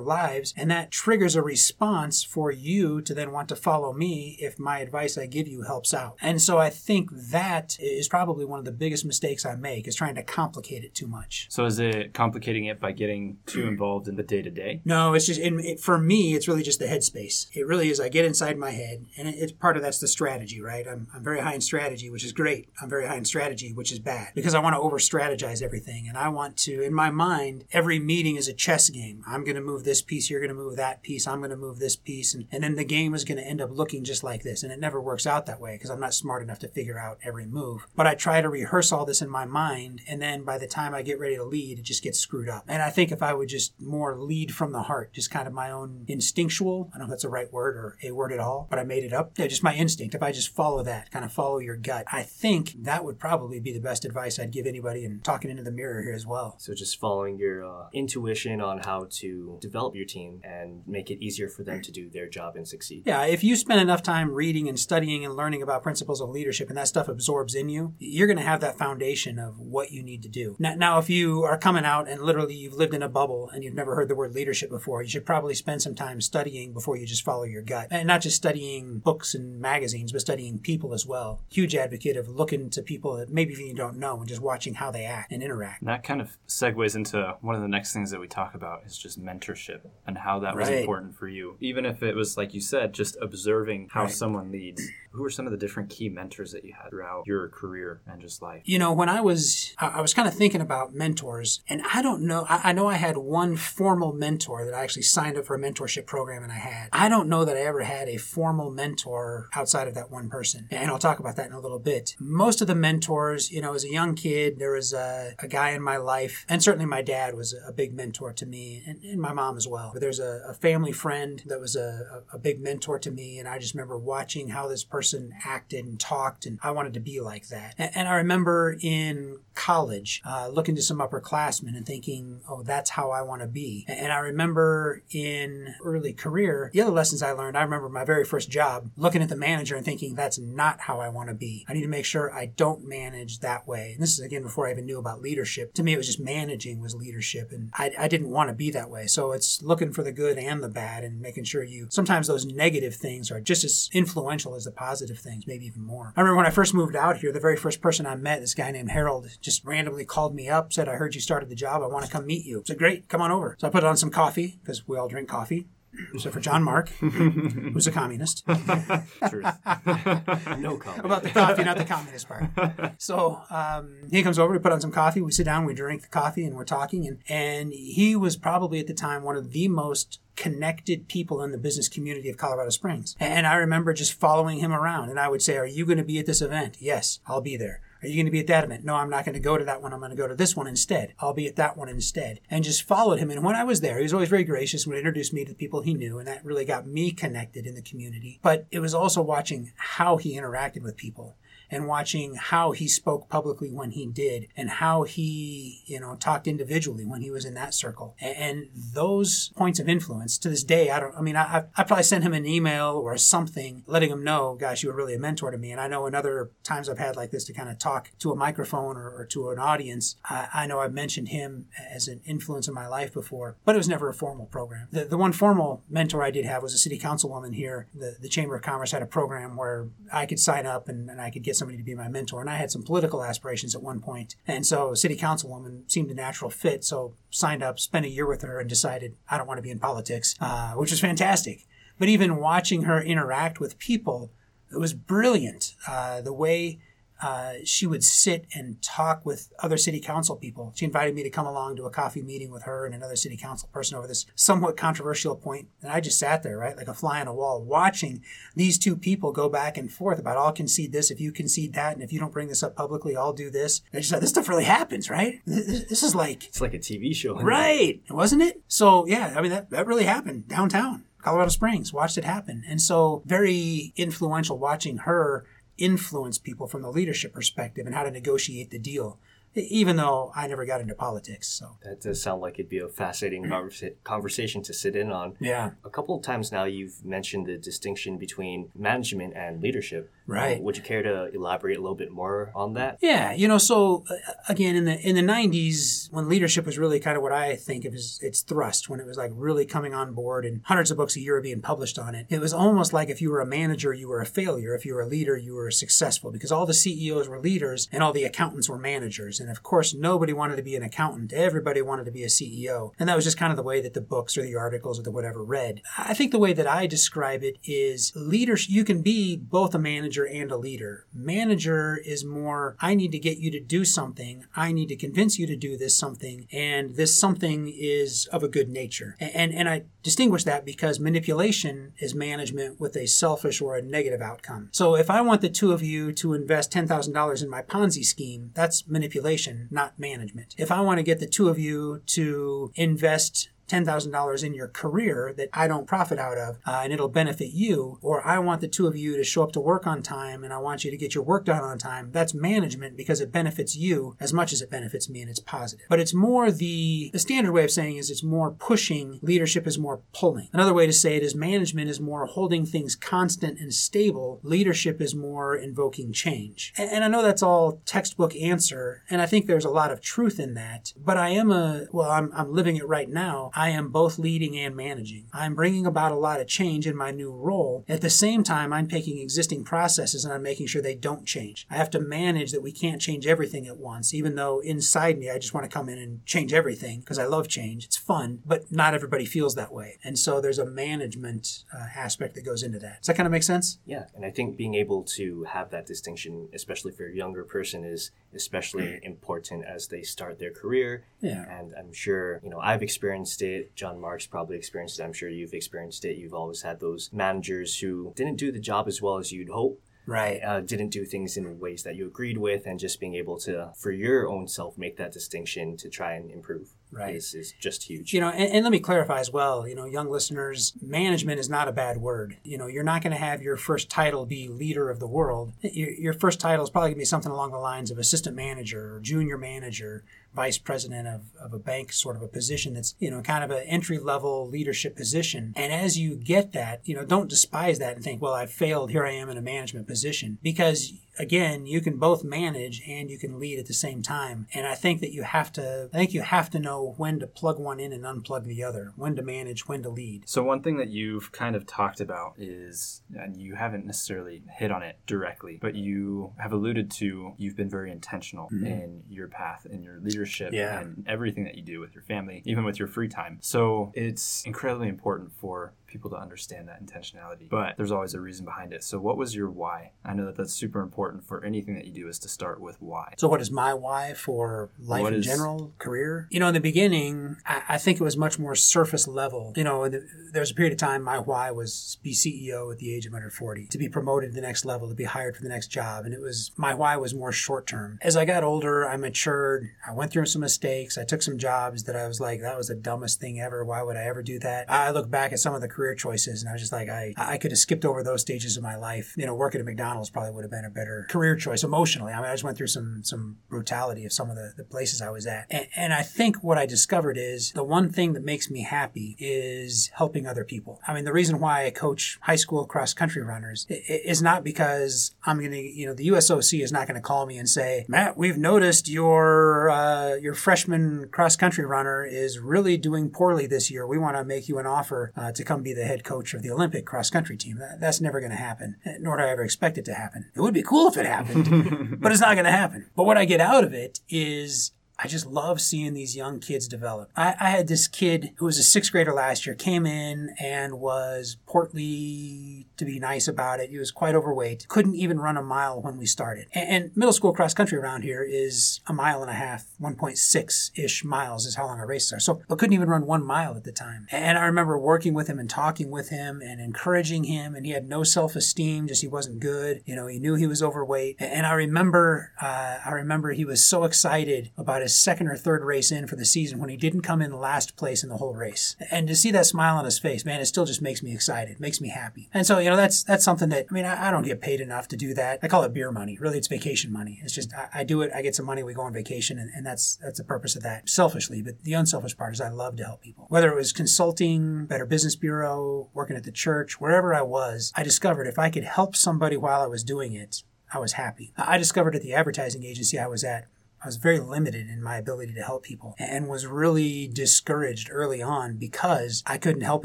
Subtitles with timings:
[0.00, 0.54] lives.
[0.56, 4.78] And that triggers a response for you to then want to follow me if my
[4.78, 6.16] advice I give you helps out.
[6.20, 9.86] And so I think that is probably one of the biggest mistakes mistakes I make
[9.86, 11.46] is trying to complicate it too much.
[11.50, 14.80] So is it complicating it by getting too involved in the day to day?
[14.84, 16.34] No, it's just in, it, for me.
[16.34, 17.46] It's really just the headspace.
[17.54, 18.00] It really is.
[18.00, 20.86] I get inside my head, and it, it's part of that's the strategy, right?
[20.86, 22.68] I'm, I'm very high in strategy, which is great.
[22.80, 26.08] I'm very high in strategy, which is bad because I want to over strategize everything,
[26.08, 29.22] and I want to in my mind every meeting is a chess game.
[29.26, 30.30] I'm going to move this piece.
[30.30, 31.26] You're going to move that piece.
[31.26, 33.60] I'm going to move this piece, and, and then the game is going to end
[33.60, 36.14] up looking just like this, and it never works out that way because I'm not
[36.14, 37.86] smart enough to figure out every move.
[37.94, 40.02] But I try to rehearse all this in my mind.
[40.06, 42.64] And then by the time I get ready to lead, it just gets screwed up.
[42.68, 45.52] And I think if I would just more lead from the heart, just kind of
[45.54, 48.38] my own instinctual, I don't know if that's a right word or a word at
[48.38, 49.32] all, but I made it up.
[49.38, 50.14] Yeah, just my instinct.
[50.14, 53.58] If I just follow that, kind of follow your gut, I think that would probably
[53.60, 56.56] be the best advice I'd give anybody and talking into the mirror here as well.
[56.58, 61.22] So just following your uh, intuition on how to develop your team and make it
[61.24, 63.04] easier for them to do their job and succeed.
[63.06, 66.68] Yeah, if you spend enough time reading and studying and learning about principles of leadership
[66.68, 70.02] and that stuff absorbs in you, you're going to have that foundation of what you
[70.02, 70.56] need to do.
[70.58, 73.62] Now, now, if you are coming out and literally you've lived in a bubble and
[73.62, 76.96] you've never heard the word leadership before, you should probably spend some time studying before
[76.96, 77.88] you just follow your gut.
[77.90, 81.40] And not just studying books and magazines, but studying people as well.
[81.50, 84.74] Huge advocate of looking to people that maybe even you don't know and just watching
[84.74, 85.82] how they act and interact.
[85.82, 88.84] And that kind of segues into one of the next things that we talk about
[88.86, 90.80] is just mentorship and how that was Right.
[90.80, 91.56] important for you.
[91.60, 94.10] Even if it was, like you said, just observing how Right.
[94.12, 94.82] someone leads.
[95.12, 98.20] Who are some of the different key mentors that you had throughout your career and
[98.20, 98.62] just life?
[98.64, 102.22] You know, when I was, I was kind of thinking about mentors, and I don't
[102.22, 105.54] know, I, I know I had one formal mentor that I actually signed up for
[105.54, 106.88] a mentorship program and I had.
[106.92, 110.66] I don't know that I ever had a formal mentor outside of that one person.
[110.70, 112.16] And I'll talk about that in a little bit.
[112.18, 115.70] Most of the mentors, you know, as a young kid, there was a, a guy
[115.70, 119.20] in my life, and certainly my dad was a big mentor to me, and, and
[119.20, 119.90] my mom as well.
[119.92, 123.46] But there's a, a family friend that was a, a big mentor to me, and
[123.46, 127.00] I just remember watching how this person person acted and talked, and I wanted to
[127.00, 127.74] be like that.
[127.76, 132.90] And, and I remember in college uh, looking to some upperclassmen and thinking, oh, that's
[132.90, 133.84] how I want to be.
[133.88, 138.24] And I remember in early career, the other lessons I learned, I remember my very
[138.24, 141.66] first job looking at the manager and thinking, that's not how I want to be.
[141.68, 143.92] I need to make sure I don't manage that way.
[143.92, 145.74] And this is again before I even knew about leadership.
[145.74, 147.50] To me, it was just managing was leadership.
[147.50, 149.06] And I, I didn't want to be that way.
[149.06, 152.46] So it's looking for the good and the bad and making sure you, sometimes those
[152.46, 156.12] negative things are just as influential as the positive things, maybe even more.
[156.16, 158.54] I remember when I first moved out here, the very first person I met, this
[158.54, 161.82] guy named Harold, just randomly called me up, said, I heard you started the job.
[161.82, 162.60] I want to come meet you.
[162.60, 163.56] I said, great, come on over.
[163.58, 165.66] So I put on some coffee because we all drink coffee.
[166.18, 168.46] So for John Mark, who's a communist.
[168.46, 169.44] Truth.
[170.58, 171.04] no comment.
[171.04, 172.44] About the coffee, not the communist part.
[172.98, 176.02] So um, he comes over, we put on some coffee, we sit down, we drink
[176.02, 177.06] the coffee, and we're talking.
[177.06, 181.52] And, and he was probably at the time one of the most connected people in
[181.52, 183.16] the business community of Colorado Springs.
[183.20, 185.10] And I remember just following him around.
[185.10, 186.76] And I would say, Are you going to be at this event?
[186.80, 187.80] Yes, I'll be there.
[188.02, 188.84] Are you going to be at that event?
[188.84, 189.92] No, I'm not going to go to that one.
[189.92, 191.14] I'm going to go to this one instead.
[191.20, 192.40] I'll be at that one instead.
[192.50, 193.30] And just followed him.
[193.30, 195.50] And when I was there, he was always very gracious, and would introduce me to
[195.50, 196.18] the people he knew.
[196.18, 198.40] And that really got me connected in the community.
[198.42, 201.36] But it was also watching how he interacted with people
[201.72, 206.46] and watching how he spoke publicly when he did and how he, you know, talked
[206.46, 208.14] individually when he was in that circle.
[208.20, 212.02] And, those points of influence to this day, I don't, I mean, I, I probably
[212.02, 215.50] sent him an email or something letting him know, gosh, you were really a mentor
[215.50, 215.70] to me.
[215.70, 218.30] And I know in other times I've had like this to kind of talk to
[218.30, 222.20] a microphone or, or to an audience, I, I, know I've mentioned him as an
[222.24, 224.88] influence in my life before, but it was never a formal program.
[224.90, 227.88] The, the one formal mentor I did have was a city councilwoman here.
[227.94, 231.20] The, the Chamber of Commerce had a program where I could sign up and, and
[231.20, 232.40] I could get somebody to be my mentor.
[232.40, 234.34] And I had some political aspirations at one point.
[234.48, 236.82] And so city councilwoman seemed a natural fit.
[236.82, 239.70] So signed up, spent a year with her and decided I don't want to be
[239.70, 241.66] in politics, uh, which was fantastic.
[242.00, 244.32] But even watching her interact with people,
[244.72, 245.74] it was brilliant.
[245.86, 246.80] Uh, the way
[247.20, 250.72] uh, she would sit and talk with other city council people.
[250.74, 253.36] She invited me to come along to a coffee meeting with her and another city
[253.36, 255.68] council person over this somewhat controversial point.
[255.82, 258.22] And I just sat there, right, like a fly on a wall, watching
[258.56, 261.94] these two people go back and forth about, I'll concede this if you concede that.
[261.94, 263.82] And if you don't bring this up publicly, I'll do this.
[263.92, 265.40] And I just thought, this stuff really happens, right?
[265.46, 266.48] This, this is like.
[266.48, 267.40] It's like a TV show.
[267.40, 268.02] Right.
[268.04, 268.12] It?
[268.12, 268.62] Wasn't it?
[268.66, 271.04] So, yeah, I mean, that, that really happened downtown.
[271.22, 272.64] Colorado Springs, watched it happen.
[272.66, 275.44] And so very influential watching her
[275.82, 279.18] influence people from the leadership perspective and how to negotiate the deal
[279.54, 281.48] even though I never got into politics.
[281.48, 285.36] So that does sound like it'd be a fascinating conversa- conversation to sit in on.
[285.40, 285.70] Yeah.
[285.84, 290.10] A couple of times now you've mentioned the distinction between management and leadership.
[290.26, 290.62] Right.
[290.62, 292.98] Would you care to elaborate a little bit more on that?
[293.02, 293.32] Yeah.
[293.32, 294.14] You know, so uh,
[294.48, 297.84] again, in the in the '90s, when leadership was really kind of what I think
[297.84, 300.96] of as its thrust, when it was like really coming on board, and hundreds of
[300.96, 303.40] books a year are being published on it, it was almost like if you were
[303.40, 304.74] a manager, you were a failure.
[304.74, 308.02] If you were a leader, you were successful because all the CEOs were leaders and
[308.02, 309.40] all the accountants were managers.
[309.42, 311.32] And of course, nobody wanted to be an accountant.
[311.32, 312.92] Everybody wanted to be a CEO.
[312.98, 315.02] And that was just kind of the way that the books or the articles or
[315.02, 315.82] the whatever read.
[315.98, 319.78] I think the way that I describe it is leadership, you can be both a
[319.78, 321.06] manager and a leader.
[321.12, 324.44] Manager is more, I need to get you to do something.
[324.54, 326.46] I need to convince you to do this something.
[326.52, 329.16] And this something is of a good nature.
[329.18, 333.82] And, and, and I distinguish that because manipulation is management with a selfish or a
[333.82, 334.68] negative outcome.
[334.72, 338.50] So if I want the two of you to invest $10,000 in my Ponzi scheme,
[338.54, 339.31] that's manipulation
[339.70, 340.54] not management.
[340.58, 345.34] If I want to get the two of you to invest $10,000 in your career
[345.36, 348.68] that I don't profit out of uh, and it'll benefit you, or I want the
[348.68, 350.96] two of you to show up to work on time and I want you to
[350.96, 354.60] get your work done on time, that's management because it benefits you as much as
[354.60, 355.86] it benefits me and it's positive.
[355.88, 359.78] But it's more the, the standard way of saying is it's more pushing, leadership is
[359.78, 360.48] more pulling.
[360.52, 365.00] Another way to say it is management is more holding things constant and stable, leadership
[365.00, 366.72] is more invoking change.
[366.76, 370.00] And, and I know that's all textbook answer, and I think there's a lot of
[370.00, 373.50] truth in that, but I am a, well, I'm, I'm living it right now.
[373.70, 375.26] Am both leading and managing.
[375.32, 377.84] I'm bringing about a lot of change in my new role.
[377.88, 381.66] At the same time, I'm taking existing processes and I'm making sure they don't change.
[381.70, 385.30] I have to manage that we can't change everything at once, even though inside me
[385.30, 387.84] I just want to come in and change everything because I love change.
[387.84, 389.98] It's fun, but not everybody feels that way.
[390.04, 393.00] And so there's a management uh, aspect that goes into that.
[393.00, 393.78] Does that kind of make sense?
[393.84, 397.84] Yeah, and I think being able to have that distinction, especially for a younger person,
[397.84, 401.04] is especially important as they start their career.
[401.20, 401.44] Yeah.
[401.48, 403.76] And I'm sure, you know, I've experienced it it.
[403.76, 405.04] John Mark's probably experienced it.
[405.04, 406.16] I'm sure you've experienced it.
[406.16, 409.80] You've always had those managers who didn't do the job as well as you'd hope.
[410.06, 410.40] Right.
[410.42, 413.72] Uh, didn't do things in ways that you agreed with, and just being able to,
[413.76, 416.70] for your own self, make that distinction to try and improve.
[416.92, 417.14] Right.
[417.14, 418.12] is, is just huge.
[418.12, 421.48] You know, and, and let me clarify as well, you know, young listeners, management is
[421.48, 422.36] not a bad word.
[422.44, 425.52] You know, you're not going to have your first title be leader of the world.
[425.62, 428.36] Your, your first title is probably going to be something along the lines of assistant
[428.36, 432.94] manager or junior manager vice president of, of a bank sort of a position that's
[432.98, 436.94] you know kind of an entry level leadership position and as you get that you
[436.94, 439.86] know don't despise that and think well i failed here i am in a management
[439.86, 444.46] position because again, you can both manage and you can lead at the same time.
[444.54, 447.26] And I think that you have to, I think you have to know when to
[447.26, 450.28] plug one in and unplug the other, when to manage, when to lead.
[450.28, 454.70] So one thing that you've kind of talked about is, and you haven't necessarily hit
[454.70, 458.66] on it directly, but you have alluded to you've been very intentional mm-hmm.
[458.66, 460.80] in your path, in your leadership, yeah.
[460.80, 463.38] and everything that you do with your family, even with your free time.
[463.40, 467.48] So it's incredibly important for people to understand that intentionality.
[467.48, 468.82] But there's always a reason behind it.
[468.82, 469.92] So what was your why?
[470.04, 472.80] I know that that's super important for anything that you do is to start with
[472.80, 473.14] why.
[473.18, 476.28] So what is my why for life what in is, general, career?
[476.30, 479.52] You know, in the beginning, I, I, think it was much more surface level.
[479.56, 482.78] You know, the, there was a period of time my why was be CEO at
[482.78, 485.36] the age of under 40, to be promoted to the next level, to be hired
[485.36, 486.04] for the next job.
[486.06, 487.98] And it was, my why was more short term.
[488.00, 489.70] As I got older, I matured.
[489.86, 490.96] I went through some mistakes.
[490.96, 493.64] I took some jobs that I was like, that was the dumbest thing ever.
[493.64, 494.70] Why would I ever do that?
[494.70, 497.14] I look back at some of the career choices, and I was just like, I
[497.16, 499.14] I could have skipped over those stages of my life.
[499.16, 502.12] You know, working at McDonald's probably would have been a better career choice emotionally.
[502.12, 505.02] I mean, I just went through some some brutality of some of the, the places
[505.02, 508.24] I was at, and, and I think what I discovered is the one thing that
[508.24, 510.80] makes me happy is helping other people.
[510.86, 515.14] I mean, the reason why I coach high school cross country runners is not because
[515.24, 517.84] I'm going to, you know, the USOC is not going to call me and say,
[517.88, 523.70] Matt, we've noticed your uh, your freshman cross country runner is really doing poorly this
[523.70, 523.86] year.
[523.86, 526.42] We want to make you an offer uh, to come be the head coach of
[526.42, 527.58] the Olympic cross country team.
[527.58, 530.30] That, that's never going to happen, nor do I ever expect it to happen.
[530.34, 532.86] It would be cool if it happened, but it's not going to happen.
[532.96, 536.68] But what I get out of it is I just love seeing these young kids
[536.68, 537.10] develop.
[537.16, 540.78] I, I, had this kid who was a sixth grader last year, came in and
[540.78, 543.70] was portly to be nice about it.
[543.70, 546.46] He was quite overweight, couldn't even run a mile when we started.
[546.54, 550.70] And, and middle school cross country around here is a mile and a half, 1.6
[550.76, 552.20] ish miles is how long our races are.
[552.20, 554.06] So, but couldn't even run one mile at the time.
[554.12, 557.56] And I remember working with him and talking with him and encouraging him.
[557.56, 559.82] And he had no self esteem, just he wasn't good.
[559.84, 561.16] You know, he knew he was overweight.
[561.18, 565.64] And I remember, uh, I remember he was so excited about his second or third
[565.64, 568.34] race in for the season when he didn't come in last place in the whole
[568.34, 568.76] race.
[568.90, 571.60] And to see that smile on his face, man, it still just makes me excited,
[571.60, 572.28] makes me happy.
[572.32, 574.60] And so, you know, that's that's something that I mean, I, I don't get paid
[574.60, 575.40] enough to do that.
[575.42, 576.18] I call it beer money.
[576.18, 577.20] Really, it's vacation money.
[577.22, 579.50] It's just I, I do it, I get some money, we go on vacation, and,
[579.54, 580.88] and that's that's the purpose of that.
[580.88, 583.26] Selfishly, but the unselfish part is I love to help people.
[583.28, 587.82] Whether it was consulting, Better Business Bureau, working at the church, wherever I was, I
[587.82, 591.32] discovered if I could help somebody while I was doing it, I was happy.
[591.36, 593.46] I discovered at the advertising agency I was at
[593.82, 598.22] I was very limited in my ability to help people and was really discouraged early
[598.22, 599.84] on because I couldn't help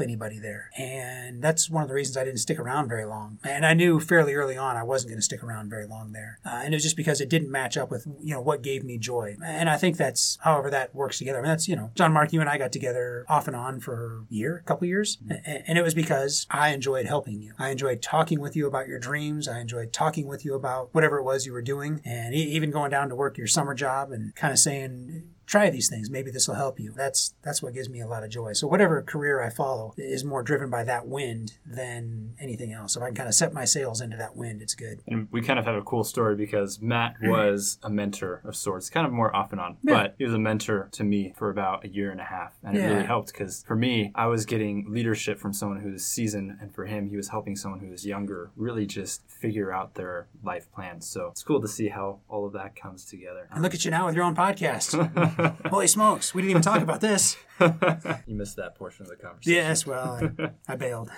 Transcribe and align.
anybody 0.00 0.38
there. 0.38 0.70
And 0.78 1.42
that's 1.42 1.68
one 1.68 1.82
of 1.82 1.88
the 1.88 1.94
reasons 1.94 2.16
I 2.16 2.24
didn't 2.24 2.38
stick 2.38 2.60
around 2.60 2.88
very 2.88 3.04
long. 3.04 3.38
And 3.42 3.66
I 3.66 3.74
knew 3.74 3.98
fairly 3.98 4.34
early 4.34 4.56
on 4.56 4.76
I 4.76 4.84
wasn't 4.84 5.10
going 5.10 5.18
to 5.18 5.24
stick 5.24 5.42
around 5.42 5.68
very 5.68 5.86
long 5.86 6.12
there. 6.12 6.38
Uh, 6.46 6.60
and 6.64 6.72
it 6.72 6.76
was 6.76 6.84
just 6.84 6.96
because 6.96 7.20
it 7.20 7.28
didn't 7.28 7.50
match 7.50 7.76
up 7.76 7.90
with, 7.90 8.06
you 8.20 8.34
know, 8.34 8.40
what 8.40 8.62
gave 8.62 8.84
me 8.84 8.98
joy. 8.98 9.36
And 9.44 9.68
I 9.68 9.76
think 9.76 9.96
that's, 9.96 10.38
however 10.42 10.70
that 10.70 10.94
works 10.94 11.18
together. 11.18 11.38
I 11.38 11.42
mean, 11.42 11.50
that's, 11.50 11.66
you 11.66 11.74
know, 11.74 11.90
John 11.96 12.12
Mark, 12.12 12.32
you 12.32 12.40
and 12.40 12.48
I 12.48 12.56
got 12.56 12.70
together 12.70 13.26
off 13.28 13.48
and 13.48 13.56
on 13.56 13.80
for 13.80 14.24
a 14.30 14.32
year, 14.32 14.58
a 14.58 14.62
couple 14.62 14.86
years. 14.86 15.18
And 15.44 15.76
it 15.76 15.82
was 15.82 15.94
because 15.94 16.46
I 16.50 16.68
enjoyed 16.68 17.06
helping 17.06 17.42
you. 17.42 17.54
I 17.58 17.70
enjoyed 17.70 18.00
talking 18.00 18.38
with 18.38 18.54
you 18.54 18.68
about 18.68 18.86
your 18.86 19.00
dreams. 19.00 19.48
I 19.48 19.58
enjoyed 19.58 19.92
talking 19.92 20.28
with 20.28 20.44
you 20.44 20.54
about 20.54 20.94
whatever 20.94 21.18
it 21.18 21.24
was 21.24 21.46
you 21.46 21.52
were 21.52 21.62
doing 21.62 22.00
and 22.04 22.32
even 22.32 22.70
going 22.70 22.92
down 22.92 23.08
to 23.08 23.16
work 23.16 23.36
your 23.36 23.48
summer 23.48 23.74
job 23.74 23.87
job 23.88 24.12
and 24.12 24.34
kind 24.34 24.52
of 24.52 24.58
saying 24.58 25.24
try 25.48 25.70
these 25.70 25.88
things. 25.88 26.10
Maybe 26.10 26.30
this 26.30 26.46
will 26.46 26.54
help 26.54 26.78
you. 26.78 26.92
That's 26.94 27.34
that's 27.42 27.62
what 27.62 27.74
gives 27.74 27.88
me 27.88 28.00
a 28.00 28.06
lot 28.06 28.22
of 28.22 28.30
joy. 28.30 28.52
So 28.52 28.68
whatever 28.68 29.02
career 29.02 29.42
I 29.42 29.48
follow 29.48 29.94
is 29.96 30.24
more 30.24 30.42
driven 30.42 30.70
by 30.70 30.84
that 30.84 31.08
wind 31.08 31.54
than 31.66 32.34
anything 32.38 32.72
else. 32.72 32.96
If 32.96 33.02
I 33.02 33.06
can 33.06 33.14
kind 33.14 33.28
of 33.28 33.34
set 33.34 33.52
my 33.52 33.64
sails 33.64 34.00
into 34.00 34.16
that 34.18 34.36
wind, 34.36 34.60
it's 34.62 34.74
good. 34.74 35.00
And 35.08 35.26
we 35.32 35.40
kind 35.40 35.58
of 35.58 35.64
have 35.64 35.74
a 35.74 35.82
cool 35.82 36.04
story 36.04 36.36
because 36.36 36.80
Matt 36.80 37.14
mm-hmm. 37.14 37.30
was 37.30 37.78
a 37.82 37.90
mentor 37.90 38.42
of 38.44 38.54
sorts, 38.54 38.90
kind 38.90 39.06
of 39.06 39.12
more 39.12 39.34
off 39.34 39.52
and 39.52 39.60
on, 39.60 39.78
yeah. 39.82 39.94
but 39.94 40.14
he 40.18 40.24
was 40.24 40.34
a 40.34 40.38
mentor 40.38 40.88
to 40.92 41.02
me 41.02 41.32
for 41.36 41.48
about 41.48 41.84
a 41.84 41.88
year 41.88 42.10
and 42.10 42.20
a 42.20 42.24
half, 42.24 42.54
and 42.62 42.76
it 42.76 42.82
really 42.82 43.06
helped 43.06 43.32
because 43.32 43.64
for 43.66 43.74
me, 43.74 44.12
I 44.14 44.26
was 44.26 44.44
getting 44.44 44.92
leadership 44.92 45.38
from 45.38 45.54
someone 45.54 45.80
who 45.80 45.92
was 45.92 46.04
seasoned, 46.04 46.58
and 46.60 46.74
for 46.74 46.84
him, 46.84 47.08
he 47.08 47.16
was 47.16 47.28
helping 47.28 47.56
someone 47.56 47.80
who 47.80 47.88
was 47.88 48.04
younger 48.04 48.50
really 48.56 48.84
just 48.84 49.22
figure 49.28 49.72
out 49.72 49.94
their 49.94 50.26
life 50.42 50.70
plans. 50.72 51.08
So 51.08 51.28
it's 51.28 51.42
cool 51.42 51.60
to 51.62 51.68
see 51.68 51.88
how 51.88 52.18
all 52.28 52.46
of 52.46 52.52
that 52.52 52.76
comes 52.76 53.04
together. 53.06 53.48
And 53.50 53.62
look 53.62 53.74
at 53.74 53.84
you 53.84 53.90
now 53.90 54.06
with 54.06 54.14
your 54.14 54.24
own 54.24 54.36
podcast. 54.36 54.94
Holy 55.66 55.86
smokes, 55.86 56.34
we 56.34 56.42
didn't 56.42 56.50
even 56.50 56.62
talk 56.62 56.82
about 56.82 57.00
this. 57.00 57.36
you 57.60 58.34
missed 58.34 58.56
that 58.56 58.74
portion 58.76 59.04
of 59.04 59.10
the 59.10 59.16
conversation. 59.16 59.56
Yes, 59.56 59.86
well, 59.86 60.30
I, 60.38 60.50
I 60.72 60.76
bailed. 60.76 61.10